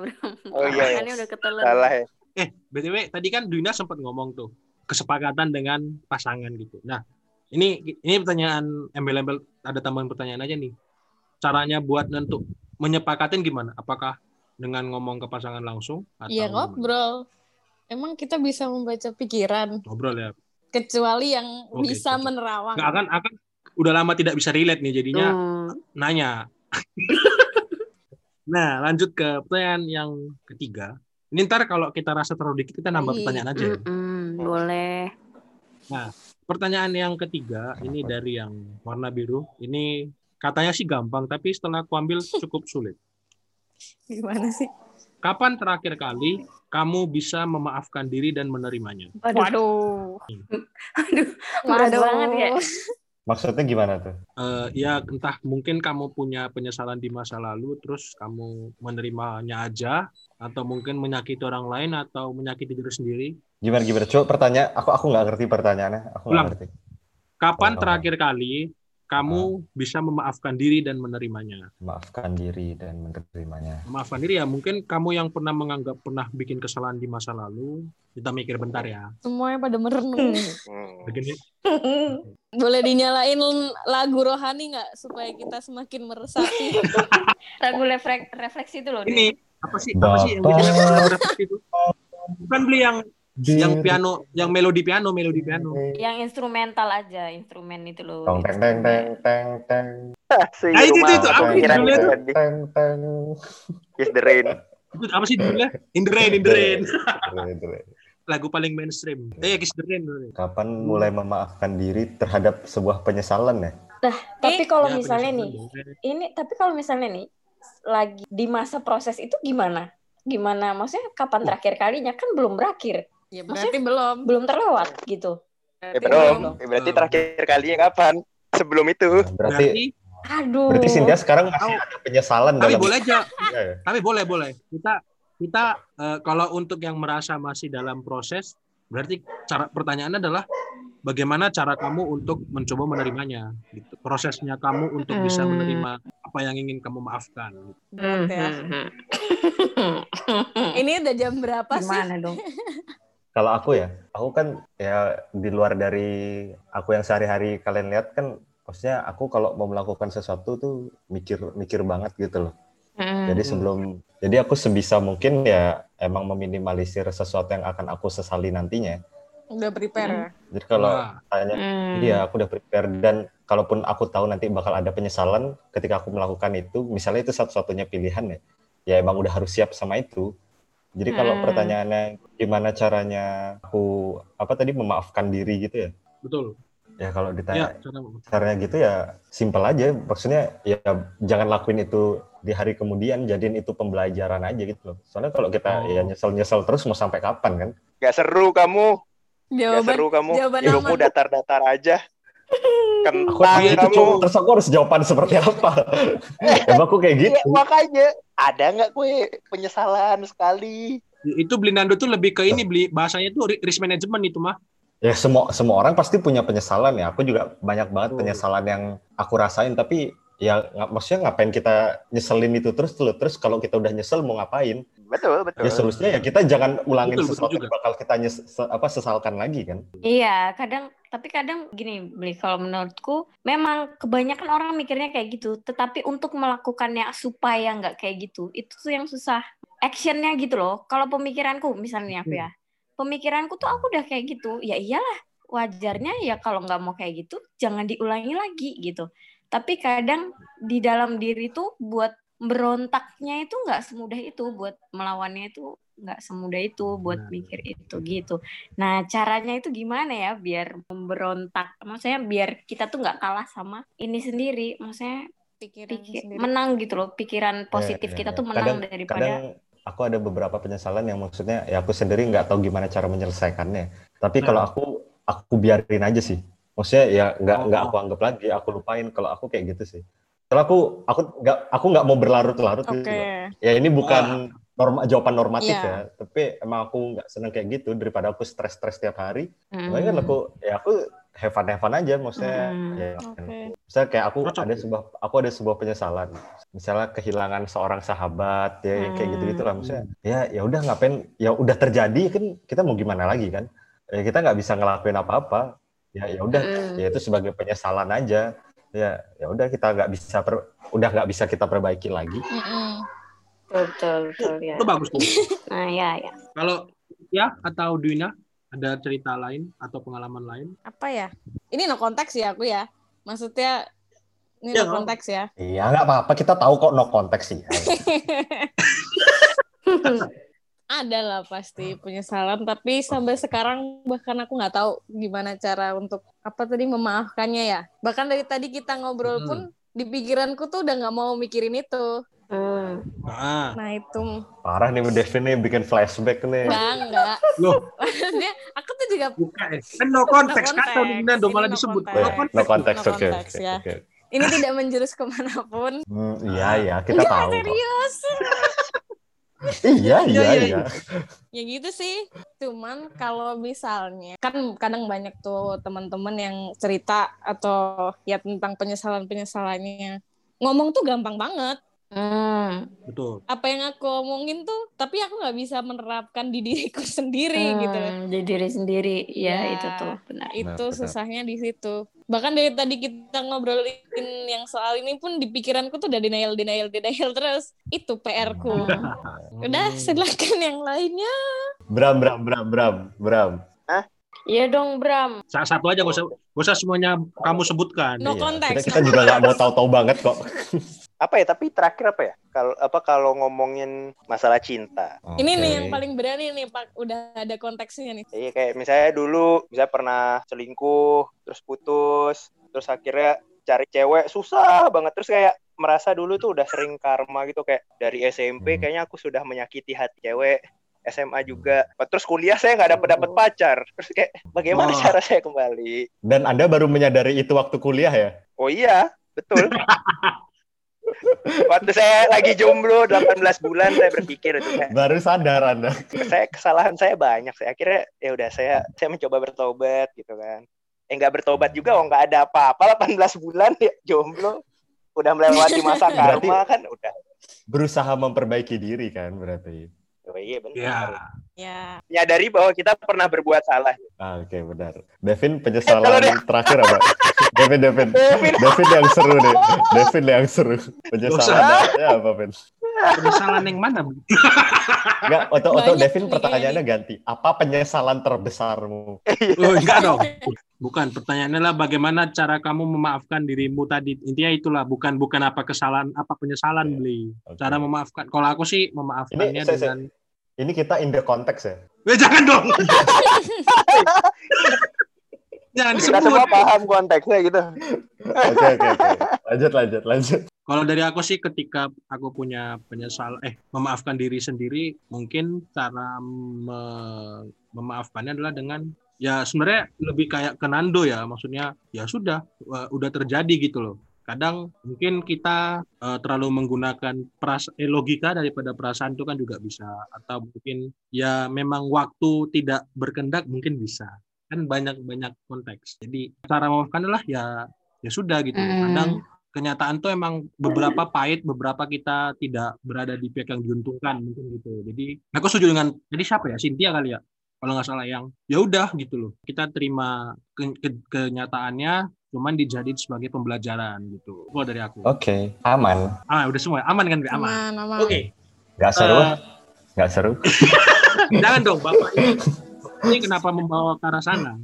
[0.52, 0.98] Oh iya, iya.
[1.00, 1.62] Makannya udah ketelan.
[1.64, 2.04] Salah ya.
[2.36, 4.48] Eh, BTW tadi kan Duina sempat ngomong tuh
[4.84, 6.78] kesepakatan dengan pasangan gitu.
[6.84, 7.00] Nah,
[7.50, 10.72] ini ini pertanyaan embel-embel ada tambahan pertanyaan aja nih.
[11.40, 12.44] Caranya buat nentu
[12.80, 13.76] menyepakatin gimana?
[13.76, 14.16] Apakah
[14.56, 16.72] dengan ngomong ke pasangan langsung atau Iya gimana?
[16.72, 17.14] ngobrol.
[17.86, 20.30] Emang kita bisa membaca pikiran Ngobrol ya.
[20.70, 22.24] kecuali yang Oke, bisa cocok.
[22.24, 22.76] menerawang.
[22.78, 23.32] Nggak akan akan
[23.76, 25.70] udah lama tidak bisa relate nih jadinya Hmm.
[25.92, 26.30] nanya.
[28.46, 30.10] nah, lanjut ke pertanyaan yang
[30.46, 30.96] ketiga.
[31.30, 33.64] Ini ntar kalau kita rasa terlalu dikit kita nambah pertanyaan aja.
[33.64, 33.76] ya.
[33.78, 35.02] Mm-mm, boleh.
[36.46, 38.50] Pertanyaan yang ketiga ini dari yang
[38.82, 39.46] warna biru.
[39.58, 40.06] Ini
[40.40, 42.96] katanya sih gampang, tapi setelah aku ambil cukup sulit.
[44.08, 44.66] Gimana sih?
[45.20, 49.12] Kapan terakhir kali kamu bisa memaafkan diri dan menerimanya?
[49.20, 50.64] Waduh, Waduh.
[50.96, 51.28] Aduh,
[51.68, 52.48] berat banget ya.
[53.28, 54.16] Maksudnya gimana tuh?
[54.34, 60.08] Eh, ya entah mungkin kamu punya penyesalan di masa lalu, terus kamu menerimanya aja,
[60.40, 63.28] atau mungkin menyakiti orang lain atau menyakiti diri sendiri.
[63.60, 64.08] Gimana gimana?
[64.08, 64.72] Coba pertanyaan.
[64.72, 66.02] Aku aku nggak ngerti pertanyaannya.
[66.16, 66.66] Aku nggak ngerti.
[67.36, 67.80] Kapan Oh.
[67.80, 68.72] terakhir kali
[69.10, 71.74] kamu bisa memaafkan diri dan menerimanya?
[71.82, 73.82] Maafkan diri dan menerimanya.
[73.90, 77.90] Memaafkan diri ya mungkin kamu yang pernah menganggap pernah bikin kesalahan di masa lalu.
[78.14, 79.10] Kita mikir bentar ya.
[79.22, 80.34] Semuanya pada merenung.
[80.34, 81.06] Hmm.
[81.10, 81.34] Begini,
[82.62, 83.38] Boleh dinyalain
[83.86, 86.78] lagu rohani nggak supaya kita semakin meresapi?
[87.66, 89.02] Lagu reflek- refleksi itu loh.
[89.06, 91.56] ini apa sih apa sih yang refleksi itu?
[92.46, 93.02] Bukan beli yang
[93.46, 95.72] yang piano, yang melodi piano, melodi piano.
[95.96, 98.28] Yang instrumental aja, instrumen itu loh.
[98.28, 99.86] Tong teng teng teng teng teng
[100.54, 101.28] Si Ah, itu, itu, itu.
[101.28, 102.98] Apa judulnya itu teng teng.
[103.98, 104.46] Kiss the rain.
[104.94, 105.68] Itu apa sih judulnya?
[105.94, 106.80] In the Rain, In the Rain.
[108.30, 109.34] Lagu paling mainstream.
[109.42, 110.06] Eh, Kiss the Rain.
[110.34, 113.72] Kapan mulai memaafkan diri terhadap sebuah penyesalan ya?
[114.40, 115.50] Tapi kalau Ya, misalnya nih,
[116.08, 117.26] ini tapi kalau misalnya nih
[117.84, 119.92] lagi di masa proses itu gimana?
[120.24, 120.72] Gimana?
[120.72, 124.16] Maksudnya kapan terakhir kalinya kan belum berakhir, ya berarti belum.
[124.26, 125.38] belum terlewat gitu.
[125.80, 126.34] Eh, Berarti belum.
[126.36, 126.54] belum.
[126.56, 128.14] Eh, berarti terakhir kalinya kapan?
[128.50, 129.08] Sebelum itu.
[129.32, 129.84] Berarti Berarti,
[130.20, 130.68] Aduh.
[130.68, 133.18] berarti Cynthia sekarang masih ada penyesalan tapi dalam boleh aja.
[133.24, 133.74] Iya, ya?
[133.80, 134.50] Tapi boleh, boleh.
[134.68, 135.00] Kita
[135.38, 135.64] kita
[135.96, 138.52] eh, kalau untuk yang merasa masih dalam proses,
[138.86, 140.44] berarti cara pertanyaannya adalah
[141.00, 143.96] bagaimana cara kamu untuk mencoba menerimanya gitu.
[143.96, 145.56] Prosesnya kamu untuk bisa Hmm.
[145.56, 147.56] menerima apa yang ingin kamu maafkan.
[147.56, 147.80] gitu.
[147.90, 148.48] Berat ya.
[150.76, 151.88] Ini udah jam berapa sih?
[151.88, 152.36] Gimana dong?
[153.30, 158.42] Kalau aku ya, aku kan ya di luar dari aku yang sehari-hari kalian lihat kan,
[158.66, 160.74] maksudnya aku kalau mau melakukan sesuatu tuh
[161.06, 162.54] mikir mikir banget gitu loh.
[162.98, 163.30] Hmm.
[163.30, 163.78] Jadi sebelum,
[164.18, 168.98] jadi aku sebisa mungkin ya emang meminimalisir sesuatu yang akan aku sesali nantinya.
[169.46, 170.26] Udah prepare ya?
[170.50, 171.22] Jadi kalau Wah.
[171.30, 172.02] tanya, Hmm.
[172.02, 176.50] iya aku udah prepare dan kalaupun aku tahu nanti bakal ada penyesalan ketika aku melakukan
[176.58, 178.38] itu, misalnya itu satu-satunya pilihan ya,
[178.90, 180.34] ya emang udah harus siap sama itu.
[180.90, 181.44] Jadi kalau Hmm.
[181.46, 182.02] pertanyaannya
[182.34, 183.24] gimana caranya
[183.62, 183.82] aku
[184.34, 185.90] apa tadi memaafkan diri gitu ya?
[186.18, 186.58] Betul.
[186.98, 187.98] Ya kalau Ya, ditanya cara
[188.28, 188.94] caranya gitu ya
[189.30, 189.94] simpel aja.
[189.94, 190.82] Maksudnya ya
[191.22, 194.96] jangan lakuin itu di hari kemudian, jadiin itu pembelajaran aja gitu loh.
[195.06, 195.88] Soalnya kalau kita Oh.
[195.88, 197.70] ya nyesel-nyesel terus mau sampai kapan kan?
[198.00, 199.00] Gak seru kamu,
[199.48, 200.32] gak Jawaban seru kamu.
[200.36, 201.96] jawaban Hidupmu datar-datar aja.
[203.00, 203.94] Aku Kentang itu kamu.
[203.96, 205.70] cowok, terus aku harus jawaban seperti apa?
[206.70, 207.48] Emang aku kayak gitu.
[207.48, 209.12] Iya, makanya ada nggak kue
[209.48, 211.00] penyesalan sekali?
[211.20, 214.56] itu beli Nando tuh lebih ke ini beli bahasanya tuh ri- risk management itu mah.
[215.04, 217.12] Ya semua semua orang pasti punya penyesalan ya.
[217.12, 218.82] Aku juga banyak banget penyesalan yang
[219.16, 219.72] aku rasain.
[219.76, 224.24] Tapi ya nggak, maksudnya ngapain kita nyeselin itu terus terus terus kalau kita udah nyesel
[224.24, 224.84] mau ngapain?
[225.10, 225.66] Betul, betul.
[225.66, 227.66] Ya solusinya ya kita jangan ulangin Betul, betul sesuatu juga.
[227.66, 229.82] yang bakal kita nyes, apa sesalkan lagi kan?
[229.98, 236.06] Iya, kadang tapi kadang gini, beli kalau menurutku memang kebanyakan orang mikirnya kayak gitu, tetapi
[236.06, 239.42] untuk melakukannya supaya nggak kayak gitu, itu tuh yang susah.
[239.82, 240.86] Actionnya gitu loh.
[240.86, 242.54] Kalau pemikiranku misalnya aku ya,
[242.94, 245.18] pemikiranku tuh aku udah kayak gitu, ya iyalah
[245.50, 249.10] wajarnya ya kalau nggak mau kayak gitu jangan diulangi lagi gitu.
[249.50, 250.30] Tapi kadang
[250.62, 256.56] di dalam diri tuh buat berontaknya itu nggak semudah itu, buat melawannya itu nggak semudah
[256.58, 257.30] itu, buat Benar.
[257.30, 258.36] mikir itu gitu.
[258.74, 261.76] Nah, caranya itu gimana ya biar memberontak?
[261.84, 264.80] Maksudnya biar kita tuh nggak kalah sama ini sendiri.
[264.80, 265.28] Maksudnya
[265.60, 266.40] Pikiran pikir, sendiri.
[266.40, 267.12] menang gitu loh.
[267.12, 268.36] Pikiran positif Ya, ya, kita ya.
[268.40, 269.44] tuh menang Kadang- daripada Kadang
[269.80, 273.84] aku ada beberapa penyesalan yang maksudnya ya aku sendiri nggak tahu gimana cara menyelesaikannya.
[274.16, 274.46] Tapi Nah.
[274.48, 274.82] kalau aku
[275.28, 276.40] aku biarin aja sih.
[276.72, 277.64] Maksudnya ya nggak Oh.
[277.68, 279.04] nggak aku anggap lagi, aku lupain.
[279.12, 280.02] Kalau aku kayak gitu sih.
[280.50, 282.98] Kalau aku aku nggak aku nggak mau berlarut-larut Oke.
[282.98, 283.10] gitu.
[283.62, 285.86] Ya ini bukan norma, jawaban normatif Iya.
[285.86, 289.54] ya, tapi emang aku nggak seneng kayak gitu daripada aku stres-stres tiap hari.
[289.70, 289.94] Hmm.
[289.94, 290.90] Makanya kan aku ya aku
[291.30, 292.66] have fun have fun aja maksudnya.
[292.74, 292.98] Hmm.
[292.98, 293.78] Ya, Oke.
[293.78, 294.62] Misalnya kayak aku Cocok.
[294.66, 296.28] ada sebuah aku ada sebuah penyesalan.
[296.72, 299.34] Misalnya kehilangan seorang sahabat ya yang kayak Hmm.
[299.38, 300.04] gitu-gitu lah maksudnya.
[300.26, 303.70] Ya ya udah ngapain ya udah terjadi kan kita mau gimana lagi kan?
[304.10, 305.78] Ya kita nggak bisa ngelakuin apa-apa.
[306.10, 306.98] Ya ya udah Hmm.
[306.98, 308.58] ya itu sebagai penyesalan aja.
[308.90, 312.42] Ya ya udah kita nggak bisa per- udah nggak bisa kita perbaiki lagi.
[312.42, 313.06] Mm-mm.
[313.70, 314.76] Betul, betul, betul ya.
[314.78, 315.22] Itu bagus tuh.
[315.70, 316.34] Nah, ya, ya.
[316.50, 316.90] Kalau
[317.30, 318.34] ya atau Duina
[318.74, 320.68] ada cerita lain atau pengalaman lain?
[320.82, 321.30] Apa ya?
[321.70, 322.90] Ini no konteks ya aku ya.
[323.22, 323.86] Maksudnya
[324.58, 325.46] ini Ya, no konteks ya.
[325.54, 327.62] Iya nggak apa-apa kita tahu kok no konteks sih.
[330.90, 336.66] Ada lah pasti penyesalan, tapi sampai sekarang bahkan aku nggak tahu gimana cara untuk apa
[336.66, 337.80] tadi memaafkannya ya.
[338.02, 339.46] Bahkan dari tadi kita ngobrol Hmm.
[339.46, 339.58] pun
[339.94, 342.26] di pikiranku tuh udah nggak mau mikirin itu.
[342.50, 343.06] Hmm.
[343.22, 346.66] Ah, Nah itu Parah nih Devin nih bikin flashback nih.
[346.66, 347.36] enggak enggak.
[347.62, 349.78] loh, Maksudnya aku tuh juga buka ya.
[349.94, 350.68] Kan no konteks.
[350.74, 352.02] Duina dong Ini malah no disebut.
[352.02, 352.18] konteks.
[352.18, 352.98] No No konteks.
[352.98, 353.28] No oke.
[353.30, 353.76] konteks, oke, ya.
[353.78, 353.94] oke.
[354.30, 356.02] ini tidak menjurus ke mana pun.
[356.06, 357.50] Hmm, iya ya kita Enggak, tahu.
[357.54, 358.14] serius.
[359.84, 360.80] Iya iya Iya, iya, iya.
[361.52, 362.14] ya gitu sih.
[362.60, 370.24] Cuman kalau misalnya kan kadang banyak tuh teman-teman yang cerita atau ya tentang penyesalan penyesalannya
[370.60, 371.76] ngomong tuh gampang banget
[372.10, 372.90] Hmm.
[373.06, 373.46] Betul.
[373.46, 378.26] apa yang aku omongin tuh tapi aku nggak bisa menerapkan di diriku sendiri gitu Hmm,
[378.26, 379.16] Di diri sendiri.
[379.28, 379.78] Ya, Ya.
[379.78, 380.50] itu tuh benar.
[380.52, 380.90] itu benar.
[380.92, 386.06] susahnya di situ bahkan dari tadi kita ngobrolin yang soal ini pun di pikiranku tuh
[386.06, 388.74] udah denial denial denial terus itu PR ku
[389.66, 391.34] udah silakan yang lainnya
[391.86, 393.52] Bram Bram Bram Bram Bram.
[394.48, 395.44] Iya dong, Bram.
[395.44, 398.16] Sa- Satu aja gak usah, gak usah semuanya kamu sebutkan.
[398.18, 400.36] No Iya, konteks, Kita, kita juga nggak mau tahu-tahu banget kok.
[401.20, 401.44] Apa ya?
[401.44, 402.34] Tapi terakhir apa ya?
[402.48, 405.20] Kalau apa kalau ngomongin masalah cinta?
[405.36, 408.24] Ini nih yang paling berani nih Pak, udah ada konteksnya nih.
[408.32, 415.12] Iya kayak misalnya dulu bisa pernah selingkuh, terus putus, terus akhirnya cari cewek susah banget
[415.14, 418.80] terus kayak merasa dulu tuh udah sering karma gitu kayak dari SMP Hmm.
[418.82, 420.64] kayaknya aku sudah menyakiti hati cewek
[421.06, 425.00] SMA juga terus kuliah saya nggak dapet dapet pacar terus kayak bagaimana Wah.
[425.00, 428.30] cara saya kembali Dan Anda baru menyadari itu waktu kuliah ya?
[428.58, 429.70] oh iya betul
[431.66, 435.90] waktu saya lagi jomblo 18 bulan saya berpikir itu kayak Baru sadar Anda.
[436.26, 440.64] saya kesalahan saya banyak saya akhirnya ya udah saya saya mencoba bertobat gitu kan.
[441.06, 442.98] Eh nggak bertobat juga oh nggak ada apa-apa.
[443.06, 444.62] 18 bulan ya jomblo.
[445.12, 447.14] Udah melewati masa Berarti- karma kan udah.
[447.66, 449.88] Berusaha memperbaiki diri kan berarti.
[450.26, 450.76] oh iya benar.
[450.78, 450.98] Ya.
[451.60, 452.00] Ya.
[452.08, 454.96] menyadari bahwa kita pernah berbuat salah Ah, Oke benar.
[455.20, 456.08] Devin penyesalan
[456.48, 456.96] terakhir apa?
[457.60, 458.54] Devin Devin Devin.
[458.56, 459.54] Devin yang seru nih.
[459.92, 460.76] Devin yang seru.
[461.10, 462.50] Penyesalannya apa Vin?
[462.90, 463.98] Penyesalan yang mana?
[464.00, 464.12] Bu?
[465.20, 467.14] Enggak, untuk untuk Devin pertanyaannya ganti.
[467.22, 469.20] Apa penyesalan terbesarmu?
[469.58, 470.20] Oh, enggak dong.
[470.80, 474.16] Bukan, pertanyaannya adalah bagaimana cara kamu memaafkan dirimu tadi.
[474.24, 477.36] Intinya itulah, bukan bukan apa kesalahan, apa penyesalan beli.
[477.44, 477.60] Oke.
[477.60, 478.24] Cara memaafkan.
[478.32, 479.98] Kalau aku sih memaafkannya Ini, saya- dengan
[480.60, 481.80] Ini kita in the context ya.
[482.04, 482.64] Eh, jangan dong.
[485.70, 486.52] jangan Kita semua disebut.
[486.52, 487.60] paham konteksnya gitu.
[488.28, 489.08] Oke oke oke.
[489.46, 490.40] Lanjut lanjut lanjut.
[490.60, 497.48] Kalau dari aku sih ketika aku punya penyesal eh memaafkan diri sendiri, mungkin cara me-
[497.72, 498.84] memaafkannya adalah dengan
[499.16, 502.44] ya sebenarnya lebih kayak ke Nando ya, maksudnya ya sudah
[502.90, 503.96] udah terjadi gitu loh.
[504.30, 509.90] Kadang mungkin kita eh, terlalu menggunakan peras eh, logika daripada perasaan itu kan juga bisa
[510.14, 514.06] atau mungkin ya memang waktu tidak berkendak mungkin bisa.
[514.46, 515.98] Kan banyak-banyak konteks.
[516.06, 517.66] Jadi cara memaafkan adalah ya
[518.06, 518.58] ya sudah gitu.
[518.58, 518.86] Hmm.
[518.86, 519.10] Kadang
[519.50, 524.86] kenyataan tuh emang beberapa pahit, beberapa kita tidak berada di pihak yang diuntungkan mungkin gitu.
[524.86, 527.20] Jadi aku setuju dengan jadi siapa ya Cynthia kali ya
[527.60, 532.94] kalau nggak salah yang ya udah gitu loh kita terima ke- ke- kenyataannya cuman dijadiin
[532.94, 534.46] sebagai pembelajaran gitu.
[534.48, 535.02] Kalau dari aku.
[535.02, 536.22] Oke, aman.
[536.30, 537.34] Ah udah semua aman kan aman.
[537.36, 537.98] Aman, aman.
[538.06, 538.30] Oke.
[538.78, 539.18] Nggak seru?
[539.18, 539.34] Eh,
[539.98, 540.32] Nggak seru?
[541.42, 542.32] Jangan dong Bapak ini.
[543.00, 544.54] Ini kenapa membawa ke arah sana?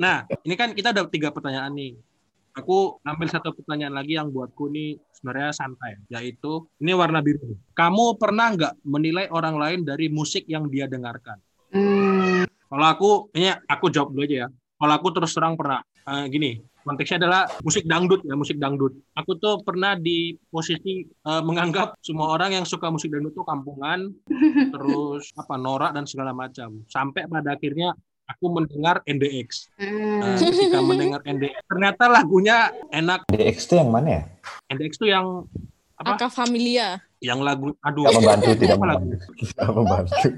[0.00, 1.92] Nah, ini kan kita ada tiga pertanyaan nih.
[2.50, 7.54] Aku ambil satu pertanyaan lagi yang buatku ini sebenarnya santai, yaitu ini warna biru.
[7.78, 11.38] Kamu pernah nggak menilai orang lain dari musik yang dia dengarkan?
[11.70, 14.48] Hmm, Kalau aku, ini aku jawab dulu aja ya.
[14.50, 15.78] Kalau aku terus terang pernah.
[16.00, 16.58] Eh, gini,
[16.90, 18.98] konteksnya adalah musik dangdut ya, musik dangdut.
[19.14, 24.10] Aku tuh pernah di posisi eh, menganggap semua orang yang suka musik dangdut tuh kampungan,
[24.74, 26.82] terus apa norak dan segala macam.
[26.90, 27.94] Sampai pada akhirnya
[28.26, 29.70] aku mendengar NDX.
[29.78, 30.22] hmm.
[30.22, 33.22] Eh, ketika mendengar NDX, ternyata lagunya enak.
[33.30, 34.22] DX itu yang mana ya?
[34.74, 35.46] NDX tuh yang
[36.00, 36.16] apa?
[36.16, 36.98] Aka Familia.
[37.20, 39.04] Yang lagu, aduh, Tidak membantu, tidak Apa lagu?
[39.04, 39.28] membantu.
[39.44, 40.28] Tidak membantu.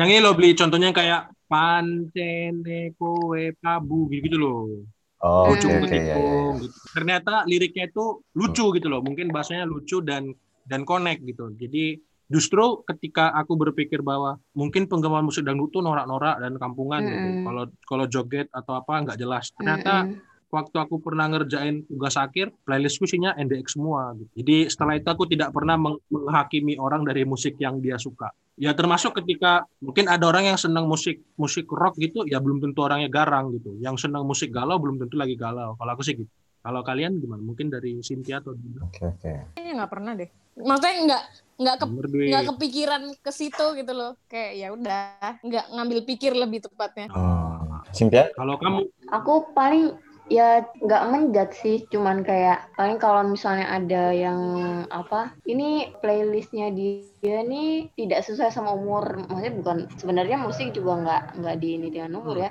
[0.00, 4.88] yang ini lo beli contohnya kayak pancene kowe pabu gitu, -gitu loh.
[5.22, 5.86] Oh, Ujung ya, ya.
[5.86, 6.76] ketikung gitu.
[6.90, 9.00] Ternyata liriknya itu lucu gitu loh.
[9.06, 10.34] Mungkin bahasanya lucu dan
[10.66, 11.54] dan connect gitu.
[11.54, 17.18] Jadi justru ketika aku berpikir bahwa mungkin penggemar musik dangdut tuh norak-norak dan kampungan gitu.
[17.22, 17.44] Mm-mm.
[17.46, 19.54] Kalau kalau joget atau apa nggak jelas.
[19.54, 20.50] Ternyata Mm-mm.
[20.50, 24.18] waktu aku pernah ngerjain tugas akhir, playlistku isinya NDX semua.
[24.18, 24.42] Gitu.
[24.42, 28.26] Jadi setelah itu aku tidak pernah meng- menghakimi orang dari musik yang dia suka.
[28.60, 32.84] Ya termasuk ketika mungkin ada orang yang senang musik musik rock gitu, ya belum tentu
[32.84, 33.72] orangnya garang gitu.
[33.80, 35.72] Yang senang musik galau belum tentu lagi galau.
[35.80, 36.28] Kalau aku sih gitu.
[36.62, 37.42] Kalau kalian gimana?
[37.42, 38.86] Mungkin dari Cynthia atau Dina?
[38.86, 39.32] Oke oke.
[39.58, 40.30] Kayaknya nggak pernah deh.
[40.52, 41.22] Maksudnya nggak
[41.62, 41.84] nggak ke
[42.28, 44.14] nggak kepikiran ke situ gitu loh.
[44.30, 45.02] Kayak ya udah,
[45.42, 47.10] nggak ngambil pikir lebih tepatnya.
[47.10, 47.82] Hmm.
[47.90, 48.30] Cynthia?
[48.38, 49.96] Kalau kamu Aku paling
[50.32, 54.40] ya nggak menjat sih, cuman kayak paling kalau misalnya ada yang
[54.88, 61.22] apa, ini playlistnya dia nih tidak sesuai sama umur, maksudnya bukan sebenarnya musik juga nggak
[61.44, 62.50] nggak di ini dengan umur ya.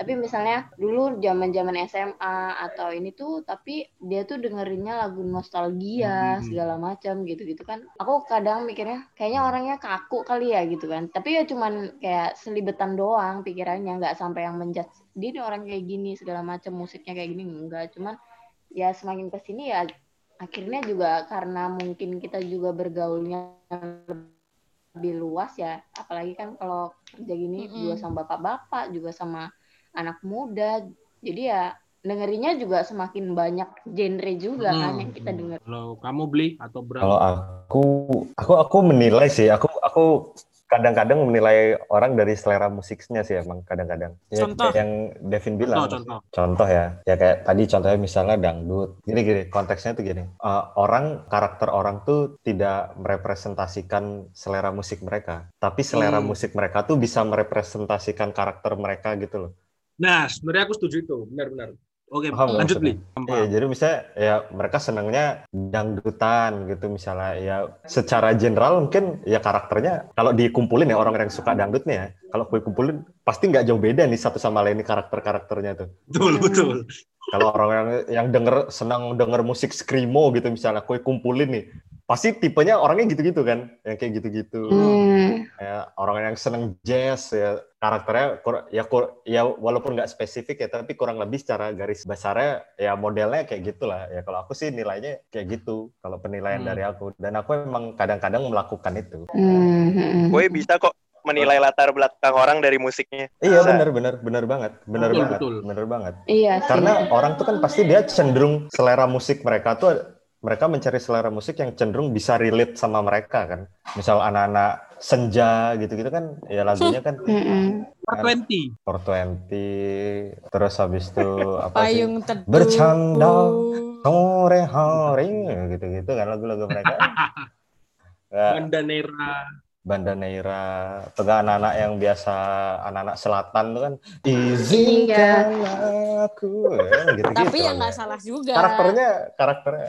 [0.00, 6.48] Tapi misalnya dulu zaman-zaman SMA atau ini tuh, tapi dia tuh dengerinnya lagu nostalgia Hmm.
[6.48, 7.84] segala macam gitu-gitu kan.
[8.00, 11.12] Aku kadang mikirnya kayaknya orangnya kaku kali ya gitu kan.
[11.12, 14.88] Tapi ya cuman kayak selibetan doang pikirannya, nggak sampai yang menjudge
[15.20, 17.84] dia nih orang kayak gini segala macam musiknya kayak gini enggak.
[17.92, 18.16] Cuman
[18.72, 19.84] ya semakin ke sini ya
[20.40, 23.60] akhirnya juga karena mungkin kita juga bergaulnya
[24.96, 27.78] lebih luas ya apalagi kan kalau kerja gini Mm-mm.
[27.78, 29.46] juga sama bapak-bapak juga sama
[29.92, 30.84] anak muda
[31.20, 31.62] jadi ya
[32.00, 35.00] dengerinnya juga semakin banyak genre juga kan Hmm.
[35.04, 37.04] yang kita denger kalau kamu beli atau berapa?
[37.04, 37.82] Kalau aku,
[38.40, 39.52] aku aku menilai sih.
[39.52, 40.04] Aku aku
[40.64, 44.14] kadang-kadang menilai orang dari selera musiknya sih emang kadang-kadang.
[44.30, 44.70] Ya, Contoh.
[44.70, 45.82] yang Devin bilang.
[45.84, 46.18] contoh, contoh.
[46.30, 49.02] Contoh ya, ya kayak tadi contohnya misalnya dangdut.
[49.02, 50.22] Gini gini, konteksnya tuh gini.
[50.24, 56.30] Eh, orang karakter orang tuh tidak merepresentasikan selera musik mereka, tapi selera Hmm.
[56.30, 59.52] musik mereka tuh bisa merepresentasikan karakter mereka gitu loh.
[60.00, 61.76] Nah, sebenarnya aku setuju itu, benar-benar.
[62.10, 62.98] Oke, Paham lanjut beli.
[62.98, 63.30] maksudnya?
[63.30, 70.10] Iya, jadi misalnya ya mereka senangnya dangdutan gitu misalnya ya secara general mungkin ya karakternya
[70.18, 73.78] kalau dikumpulin ya orang yang suka dangdut nih ya kalau gue kumpulin pasti nggak jauh
[73.78, 75.88] beda nih satu sama lain nih karakter-karakternya tuh.
[76.10, 76.76] Betul, betul.
[77.30, 81.64] Kalau orang yang yang denger senang denger musik screamo gitu misalnya gue kumpulin nih
[82.10, 84.66] pasti tipenya orangnya gitu-gitu kan yang kayak gitu-gitu.
[84.66, 85.46] Hmm.
[85.56, 90.68] Ya, orang yang seneng jazz ya karakternya kur- ya kur- ya walaupun nggak spesifik ya
[90.68, 95.22] tapi kurang lebih secara garis besarnya ya modelnya kayak gitulah ya kalau aku sih nilainya
[95.30, 96.68] kayak gitu kalau penilaian Hmm.
[96.68, 100.92] dari aku dan aku emang kadang-kadang melakukan itu Hmm, Gue bisa kok
[101.22, 103.30] menilai latar belakang orang dari musiknya.
[103.38, 105.54] iya benar benar benar banget benar banget betul.
[105.62, 110.19] benar banget iya sih karena orang tuh kan pasti dia cenderung selera musik mereka tuh
[110.40, 113.60] mereka mencari selera musik yang cenderung bisa relate sama mereka kan
[113.92, 117.84] misal anak-anak senja gitu-gitu kan ya lagunya kan Mm-mm.
[118.08, 118.84] 420.
[118.84, 121.28] 420 terus habis itu
[121.64, 122.44] apa sih Payung teduh.
[122.44, 123.32] Bercanda.
[124.00, 125.28] sore hari
[125.70, 126.94] gitu-gitu kan lagu-lagu mereka
[128.32, 129.34] ya, Banda Nera.
[129.80, 130.64] Banda Neira
[131.08, 132.34] atau nggak anak-anak yang biasa
[132.84, 135.46] anak-anak selatan tuh kan izinkan
[136.20, 137.78] aku ya, gitu-gitu Tapi ya lagunya.
[137.80, 138.52] nggak salah juga.
[138.52, 139.88] karakternya karakternya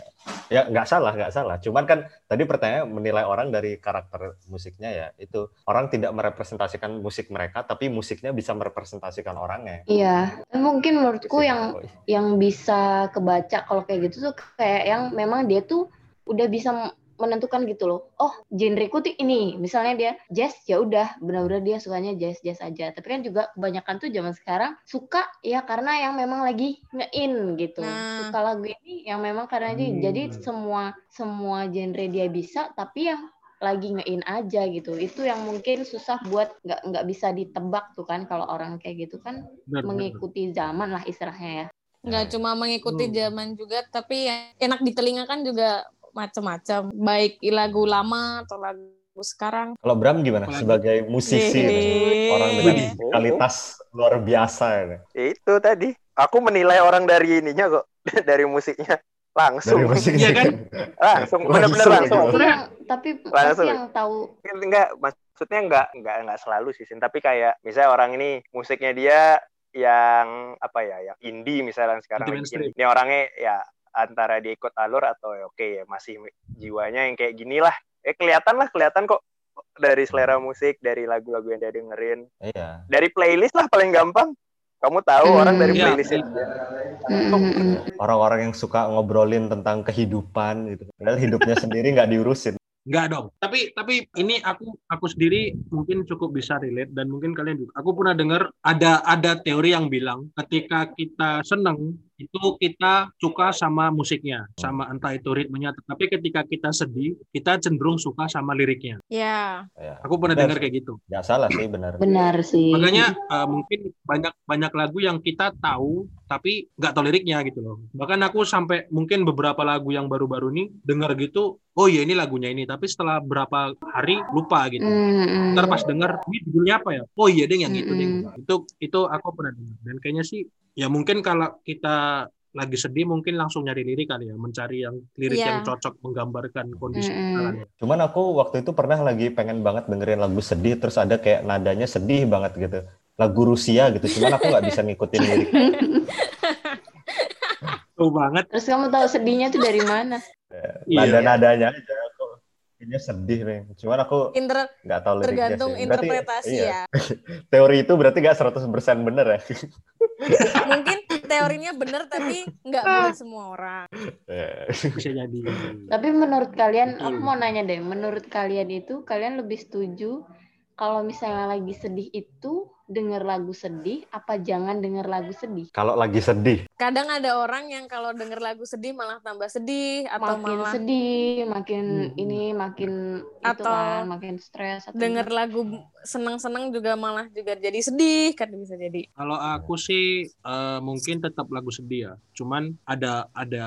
[0.52, 1.56] ya nggak salah nggak salah.
[1.64, 5.08] Cuman kan tadi pertanyaan menilai orang dari karakter musiknya ya.
[5.16, 9.88] Itu orang tidak merepresentasikan musik mereka tapi musiknya bisa merepresentasikan orangnya.
[9.88, 11.88] Iya, mungkin menurutku sih, yang Boy.
[12.12, 15.88] yang bisa kebaca kalau kayak gitu tuh kayak yang memang dia tuh
[16.28, 18.12] udah bisa menentukan gitu loh.
[18.16, 19.56] Oh, genreku tuh ini.
[19.56, 22.92] Misalnya dia jazz, ya udah benar-benar dia sukanya jazz jazz aja.
[22.92, 27.82] Tapi kan juga kebanyakan tuh zaman sekarang suka ya karena yang memang lagi nge-in gitu.
[27.82, 28.26] Nah.
[28.26, 30.00] Suka lagu ini yang memang karena Hmm.
[30.00, 33.26] jadi semua semua genre dia bisa tapi yang
[33.58, 34.98] lagi nge-in aja gitu.
[34.98, 39.22] Itu yang mungkin susah buat nggak nggak bisa ditebak tuh kan kalau orang kayak gitu
[39.22, 39.84] kan Benar, benar.
[39.86, 41.68] mengikuti zaman lah istilahnya ya.
[42.02, 43.14] nggak cuma mengikuti Hmm.
[43.14, 48.82] zaman juga tapi yang enak di telinga kan juga macam-macam baik lagu lama atau lagu
[49.14, 51.68] sekarang kalau Bram gimana Apalagi- sebagai musisi Wih.
[51.68, 51.94] gitu,
[52.32, 53.56] orang dengan kualitas
[53.92, 54.98] luar biasa ini.
[55.14, 55.90] Itu tadi.
[56.12, 57.86] Aku menilai orang dari ininya kok,
[58.30, 58.98] dari musiknya.
[58.98, 59.88] dari Langsung.
[59.88, 60.54] musiknya Iya kan?
[60.98, 62.28] Langsung, bener-bener Langsung langsung.
[62.28, 62.84] gitu.
[62.84, 63.64] Tapi Langsung.
[63.64, 67.00] pasti yang tahu Enggak, maksudnya enggak, enggak, enggak selalu sih, Sin.
[67.00, 69.20] Tapi kayak, misalnya orang ini, musiknya dia
[69.72, 70.28] yang,
[70.60, 72.28] apa ya, yang indie misalnya sekarang.
[72.44, 73.56] Ini orangnya ya
[73.92, 76.20] antara dia ikut alur atau ya oke ya masih
[76.56, 77.74] jiwanya yang kayak gini lah.
[78.02, 79.22] Eh kelihatan lah, kelihatan kok
[79.78, 82.20] dari selera musik, dari lagu-lagu yang dia dengerin.
[82.42, 84.34] iya Dari playlist lah paling gampang.
[84.82, 85.42] Kamu tahu Hmm.
[85.46, 85.94] orang dari Iya.
[85.94, 86.26] playlist
[87.06, 88.02] mm.
[88.02, 93.30] orang-orang yang suka ngobrolin tentang kehidupan gitu padahal hidupnya sendiri nggak diurusin Enggak dong.
[93.38, 97.78] Tapi tapi ini aku aku sendiri mungkin cukup bisa relate dan mungkin kalian juga.
[97.78, 103.90] Aku pernah dengar ada ada teori yang bilang ketika kita seneng itu kita suka sama
[103.90, 105.74] musiknya, sama entah itu ritmenya.
[105.74, 109.02] Tapi ketika kita sedih, kita cenderung suka sama liriknya.
[109.10, 111.02] ya ya Aku pernah dengar kayak gitu.
[111.10, 112.72] nggak salah sih benar Benar sih.
[112.74, 117.78] Makanya eh, mungkin banyak banyak lagu yang kita tahu tapi nggak tahu liriknya gitu loh.
[117.92, 122.48] Bahkan aku sampai mungkin beberapa lagu yang baru-baru ini dengar gitu, oh iya ini lagunya
[122.48, 122.64] ini.
[122.64, 124.88] Tapi setelah berapa hari lupa gitu.
[124.88, 125.52] Mm, mm.
[125.60, 127.04] Ntar pas denger ini judulnya apa ya?
[127.20, 128.08] Oh iya deh yang gitu deh.
[128.08, 128.42] Mm-mm.
[128.48, 129.78] Itu itu aku pernah dengar.
[129.84, 130.48] Dan kayaknya sih
[130.82, 135.40] ya mungkin kalau kita lagi sedih mungkin langsung nyari lirik kali ya, mencari yang lirik
[135.40, 135.48] Iya.
[135.48, 137.64] yang cocok menggambarkan kondisi ya.
[137.80, 141.88] cuman aku waktu itu pernah lagi pengen banget dengerin lagu sedih terus ada kayak nadanya
[141.88, 142.80] sedih banget gitu
[143.16, 145.50] lagu Rusia gitu cuman aku nggak bisa ngikutin lirik
[147.92, 148.50] Tuh banget.
[148.50, 150.18] Terus kamu tahu sedihnya tuh dari mana?
[150.84, 151.06] Iya.
[151.06, 152.26] nada-nadanya aja aku
[152.76, 155.86] kayaknya sedih nih cuman aku Inter nggak tahu liriknya tergantung sih.
[155.86, 156.82] Berarti, interpretasi iya, ya
[157.54, 159.40] teori itu berarti nggak 100% bener ya
[160.70, 163.86] mungkin teorinya benar tapi nggak buat semua orang
[164.32, 164.70] Ya.
[164.70, 165.40] Bisa jadi.
[165.92, 170.24] Tapi menurut kalian, aku mau nanya deh, menurut kalian itu kalian lebih setuju
[170.80, 175.72] kalau misalnya lagi sedih itu denger lagu sedih apa jangan denger lagu sedih?
[175.72, 180.36] kalau lagi sedih kadang ada orang yang kalau denger lagu sedih malah tambah sedih atau
[180.36, 182.18] makin malah sedih, makin Hmm.
[182.18, 185.62] ini, makin itu Atau kan, makin stres atau denger lagu
[186.02, 191.46] seneng-seneng juga malah juga jadi sedih kan bisa jadi Kalau aku sih eh, mungkin tetap
[191.54, 192.14] lagu sedih ya.
[192.34, 193.66] Cuman ada ada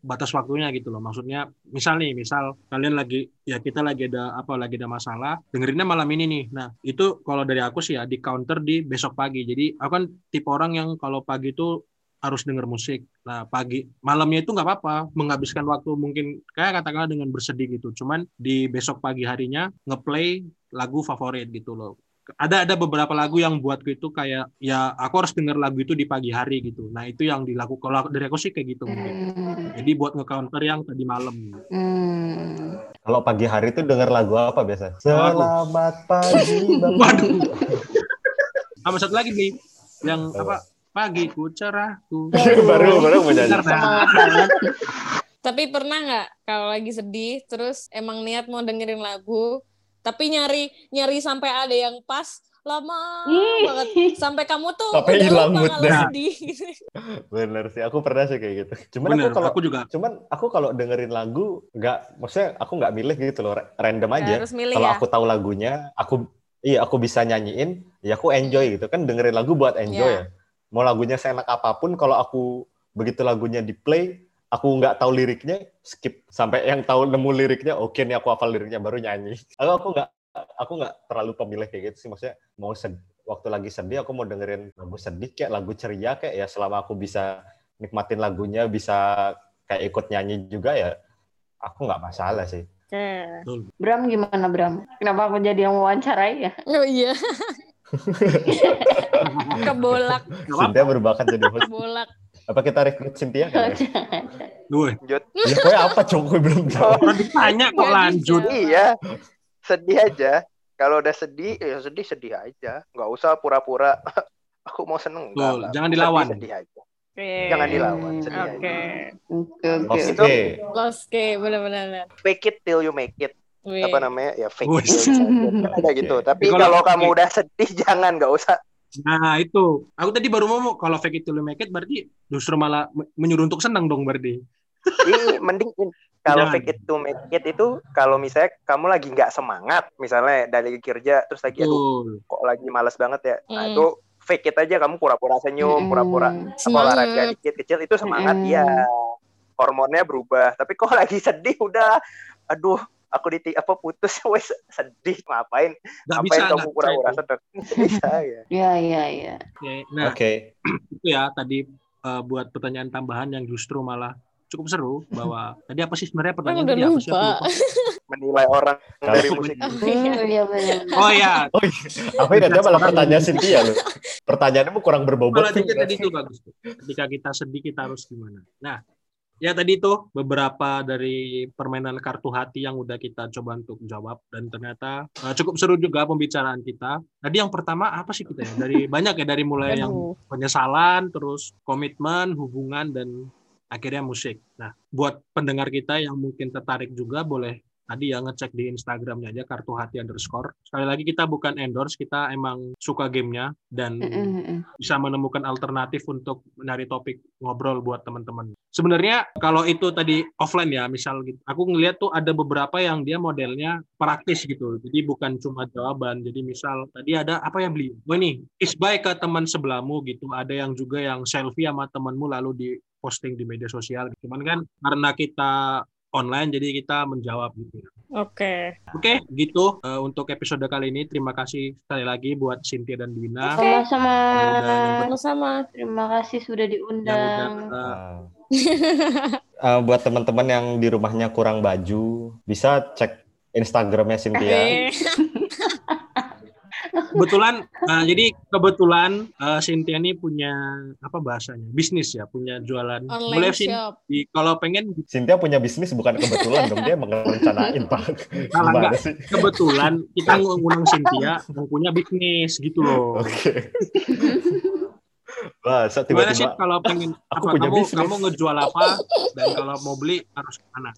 [0.00, 1.00] batas waktunya gitu loh.
[1.00, 5.84] Maksudnya misal nih, misal kalian lagi ya kita lagi ada apa lagi ada masalah, dengerinnya
[5.84, 6.44] malam ini nih.
[6.50, 9.44] Nah, itu kalau dari aku sih ya di counter di besok pagi.
[9.44, 11.84] Jadi aku kan tipe orang yang kalau pagi itu
[12.24, 13.04] harus denger musik.
[13.28, 17.92] Nah, pagi malamnya itu nggak apa-apa, menghabiskan waktu mungkin kayak katakanlah dengan bersedih gitu.
[17.92, 20.40] Cuman di besok pagi harinya ngeplay
[20.72, 22.00] lagu favorit gitu loh
[22.40, 26.08] ada ada beberapa lagu yang buatku itu kayak ya aku harus denger lagu itu di
[26.08, 26.88] pagi hari gitu.
[26.88, 29.14] Nah itu yang dilakukan kalau dari aku sih kayak gitu mungkin.
[29.36, 31.36] Hmm, Jadi buat nge-counter yang tadi malam.
[31.68, 32.93] hmm.
[33.04, 34.96] Kalau pagi hari itu denger lagu apa biasa?
[34.96, 36.96] Selamat pagi Bapak.
[36.96, 37.36] Waduh.
[38.80, 39.52] Sama satu lagi nih
[40.08, 40.64] yang apa?
[40.94, 42.32] pagiku cerahku.
[42.70, 43.32] baru baru mau
[45.44, 49.60] tapi pernah nggak kalau lagi sedih terus emang niat mau dengerin lagu
[50.00, 53.60] tapi nyari nyari sampai ada yang pas lama Ih.
[53.62, 53.86] banget.
[54.16, 56.08] Sampai kamu tuh Sampai hilang moodnya.
[57.34, 58.74] bener sih aku pernah sih kayak gitu.
[58.98, 59.78] Cuman bener, aku kalau aku juga.
[59.86, 64.34] cuman aku kalau dengerin lagu nggak maksudnya aku nggak milih gitu loh ra- random aja.
[64.40, 64.94] harus milih kalau ya.
[64.96, 66.14] aku tahu lagunya aku
[66.64, 68.88] iya aku bisa nyanyiin ya aku enjoy gitu.
[68.88, 70.24] Kan dengerin lagu buat enjoy Iya.
[70.24, 70.72] ya.
[70.72, 72.64] Mau lagunya seenak apa pun kalau aku
[72.96, 76.24] begitu lagunya di play aku nggak tahu liriknya skip.
[76.32, 79.36] Sampai yang tahu nemu liriknya oke nih aku hafal liriknya baru nyanyi.
[79.54, 83.70] Kalau aku nggak aku nggak terlalu pemilih kayak gitu sih maksudnya mau sed- waktu lagi
[83.70, 87.46] sedih aku mau dengerin lagu sedih kayak lagu ceria kayak ya selama aku bisa
[87.78, 89.30] nikmatin lagunya bisa
[89.64, 90.98] kayak ikut nyanyi juga ya
[91.56, 93.08] aku nggak masalah sih Oke.
[93.80, 94.84] Bram gimana Bram?
[95.00, 96.52] Kenapa aku jadi yang wawancarai ya?
[96.68, 97.16] Oh iya.
[99.64, 102.08] Kebolak, Cynthia berbakat jadi host kebolak.
[102.44, 103.76] apa kita rekrut Cynthia kan ya?
[104.68, 105.22] Gue, Lanjut.
[105.64, 108.42] ya apa cowok gue belum tahu orang ditanya kok lanjut.
[108.52, 108.86] Iya.
[109.64, 110.32] Sedih aja.
[110.74, 112.84] Kalau udah sedih, ya sedih sedih aja.
[112.90, 113.96] Nggak usah pura-pura.
[114.68, 115.32] Aku mau seneng.
[115.32, 115.72] Enggak, Betul, enggak.
[115.72, 116.26] jangan Sedih, dilawan.
[116.26, 116.80] Sedih aja.
[117.14, 117.30] Oke.
[117.46, 118.12] Jangan dilawan.
[118.18, 118.48] Sedih Oke.
[118.50, 118.74] aja.
[119.24, 119.70] Oke
[120.74, 121.24] oke.
[121.38, 121.84] Benar-benar.
[122.16, 123.32] Fake it till you make it.
[123.62, 123.80] Wih.
[123.82, 124.36] Apa namanya?
[124.36, 124.80] Ya fake Wih.
[124.80, 125.74] it till you make it.
[125.74, 126.16] Ada gitu.
[126.20, 128.16] Tapi Kalau- kalau kamu udah sedih, jangan.
[128.16, 128.56] Nggak usah.
[129.02, 132.54] Nah itu, aku tadi baru ngomong kalau fake it till you make it berarti justru
[132.54, 134.38] malah me- menyuruh untuk senang dong berarti.
[134.84, 135.70] Ini mending
[136.24, 140.80] kalau fake it to make it itu kalau misalnya kamu lagi nggak semangat, misalnya dari
[140.80, 143.36] kerja terus lagi aduh kok lagi males banget ya.
[143.52, 143.70] Nah, Hmm.
[143.76, 143.84] itu
[144.24, 148.48] fake it aja kamu pura-pura senyum, pura-pura apa olahraga dikit kecil itu semangat Mm.
[148.48, 148.64] ya.
[149.54, 150.56] Hormonnya berubah.
[150.56, 152.00] Tapi kok lagi sedih udah
[152.48, 152.80] aduh
[153.12, 157.38] aku di apa putus wes sedih ngapain Gak ngapain bisa kamu pura-pura sedih
[157.84, 159.34] bisa ya Ya ya ya.
[159.60, 160.30] Oke, Nah oke
[160.96, 161.68] itu ya tadi
[162.00, 164.16] eh, buat pertanyaan tambahan yang justru malah
[164.50, 167.10] cukup seru bahwa tadi apa sih sebenarnya pertanyaan udah tadi apa sih?
[167.10, 167.48] Aku lupa.
[168.14, 170.12] menilai orang dari musik Iya.
[170.28, 170.76] Iya.
[170.92, 171.80] Oh ya, oh iya
[172.20, 173.76] aku ingatnya malah pertanyaan Cynthia loh
[174.24, 176.40] pertanyaanmu kurang berbobot kalau dikit tadi itu bagus.
[176.40, 176.52] tuh.
[176.64, 178.40] Ketika kita sedih kita harus gimana?
[178.64, 178.80] Nah,
[179.36, 184.48] ya tadi tuh beberapa dari permainan kartu hati yang udah kita coba untuk jawab dan
[184.48, 187.04] ternyata eh, cukup seru juga pembicaraan kita.
[187.20, 188.52] Tadi yang pertama apa sih kita ya?
[188.64, 193.28] Dari banyak ya dari mulai yang penyesalan, terus komitmen, hubungan dan
[193.74, 194.38] akhirnya musik.
[194.54, 199.44] Nah, buat pendengar kita yang mungkin tertarik juga boleh tadi ya ngecek di Instagramnya aja
[199.44, 200.56] kartu hati underscore.
[200.64, 204.00] Sekali lagi kita bukan endorse, kita emang suka gamenya dan
[204.80, 208.56] bisa menemukan alternatif untuk mencari topik ngobrol buat teman-teman.
[208.74, 213.20] Sebenarnya kalau itu tadi offline ya, misal gitu, aku ngeliat tuh ada beberapa yang dia
[213.20, 214.80] modelnya praktis gitu.
[214.82, 216.26] Jadi bukan cuma jawaban.
[216.26, 217.94] Jadi misal tadi ada apa ya beli?
[218.08, 220.26] Oh ini, isbay ke teman sebelahmu gitu.
[220.34, 222.68] Ada yang juga yang selfie sama temanmu lalu di
[223.04, 224.08] posting di media sosial.
[224.24, 225.52] Cuman kan karena kita
[226.14, 227.84] online jadi kita menjawab gitu.
[227.84, 227.88] ya.
[228.14, 228.78] Oke.
[228.94, 231.04] Oke, gitu eh, untuk episode kali ini.
[231.04, 233.58] Terima kasih sekali lagi buat Cynthia dan Dwina.
[233.58, 233.66] Oke.
[233.66, 234.14] Sama-sama.
[234.32, 235.50] Udah Sama-sama.
[235.68, 237.52] Terima kasih sudah udah diundang.
[237.68, 238.14] eh,
[239.64, 243.24] Eh, buat teman-teman yang di rumahnya kurang baju bisa cek
[243.54, 244.90] Instagramnya Cynthia
[247.14, 247.54] kebetulan
[247.86, 250.52] nah, jadi kebetulan eh, Cynthia ini punya
[250.98, 254.02] apa bahasanya bisnis ya punya jualan Online boleh sih shop.
[254.10, 258.02] di, kalau pengen Cynthia punya bisnis bukan kebetulan dong dia emang rencanain pak
[258.50, 258.92] gimana enggak.
[258.98, 263.50] sih kebetulan kita ngundang Cynthia yang punya bisnis gitu loh oke
[265.64, 266.04] gimana sih
[266.44, 267.98] tiba-tiba kalau pengen Aku apa punya kamu bisnis.
[267.98, 268.86] kamu ngejual apa
[269.38, 270.90] dan kalau mau beli harus ke mana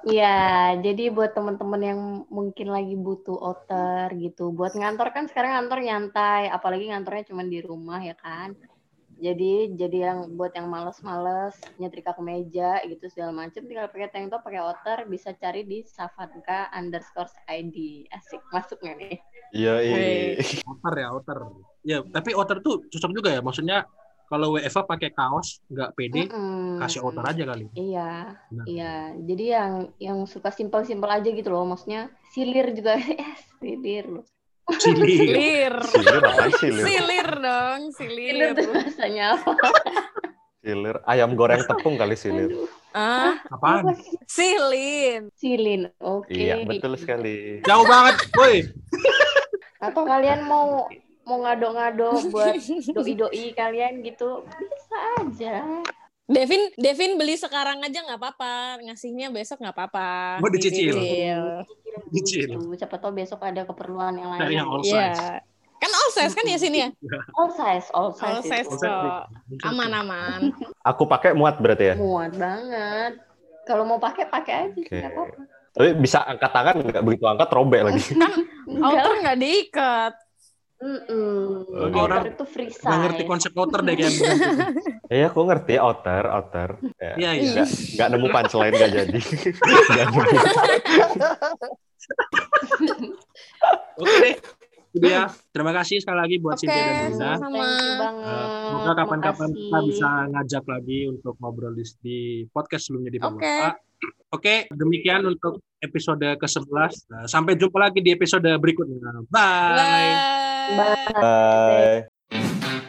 [0.00, 2.00] Iya, jadi buat teman-teman yang
[2.32, 7.60] mungkin lagi butuh outer gitu, buat ngantor kan sekarang ngantor nyantai, apalagi ngantornya cuma di
[7.60, 8.56] rumah ya kan.
[9.20, 14.32] Jadi jadi yang buat yang males-males nyetrika ke meja gitu segala macem, tinggal pakai tank
[14.32, 18.08] top, pakai outer, bisa cari di safatka underscore ID.
[18.08, 19.16] Asik, masuk nggak nih?
[19.50, 21.38] iya iya outer ya outer
[21.82, 23.82] ya tapi outer tuh cocok juga ya maksudnya
[24.30, 26.78] kalau WFA pakai kaos nggak pede Mm-mm.
[26.78, 28.64] kasih outer aja kali Iya, Benar.
[28.64, 28.94] iya.
[29.18, 34.24] Jadi yang yang suka simpel-simpel aja gitu loh, maksudnya silir juga, yes, silir loh.
[34.70, 35.74] Silir.
[35.82, 36.22] silir
[36.54, 38.50] silir Silir dong, Silir silir.
[38.54, 39.52] tuh bahasanya apa?
[40.60, 43.94] silir ayam goreng tepung kali silir Aduh, Ah, apaan
[44.26, 45.30] silin.
[45.34, 45.90] silin.
[45.98, 46.30] Oke.
[46.30, 48.62] iya betul sekali jauh banget woi
[49.80, 50.86] Atau kalian mau
[51.30, 52.58] mau ngado-ngado buat
[52.90, 55.56] doi-doi kalian gitu, bisa aja.
[56.26, 60.38] Devin, Devin beli sekarang aja nggak apa-apa, ngasihnya besok nggak apa-apa.
[60.38, 60.94] Oh, dicicil.
[60.94, 61.42] Dicicil.
[62.10, 62.46] Dicil.
[62.54, 62.78] Gitu.
[62.78, 64.50] Siapa tahu besok ada keperluan yang lain.
[64.50, 65.10] Yang all Iya.
[65.10, 65.42] size
[65.80, 66.88] Kan all size kan ya sini ya?
[67.40, 68.36] All size, all size.
[68.36, 69.32] All size kok.
[69.64, 70.52] Aman-aman.
[70.92, 73.16] aku pakai muat berarti ya Muat banget.
[73.64, 75.40] Kalau mau pakai pakai aja, nggak apa-apa.
[75.70, 80.12] tapi bisa angkat tangan nggak begitu angkat robek lagi Enggak Outer nggak diikat.
[80.80, 81.68] Mm-mm.
[81.68, 81.92] Oke.
[81.92, 83.28] Outer Orang itu free nggak ngerti size.
[83.28, 84.16] konsep outer deh kayak
[85.12, 86.80] Iya, aku ngerti outer, outer.
[86.96, 87.52] Ya, Iya, iya.
[87.52, 89.20] Nggak, nggak nemu punchline nggak jadi.
[89.92, 90.20] Nggak nemu.
[94.00, 94.34] oke deh
[95.06, 97.38] ya terima kasih sekali lagi buat Oke, Cynthia dan banget.
[98.26, 102.18] Eh, semoga kapan-kapan kita bisa ngajak lagi untuk ngobrol di, di
[102.50, 103.38] podcast sebelumnya di Oke.
[103.38, 103.74] Bapak.
[104.30, 106.92] Oke, demikian untuk episode ke-11.
[107.10, 109.26] Nah, Sampai jumpa lagi di episode berikutnya.
[109.26, 109.74] Bye.
[109.74, 110.12] Bye.
[110.78, 112.06] Bye.
[112.30, 112.86] Bye.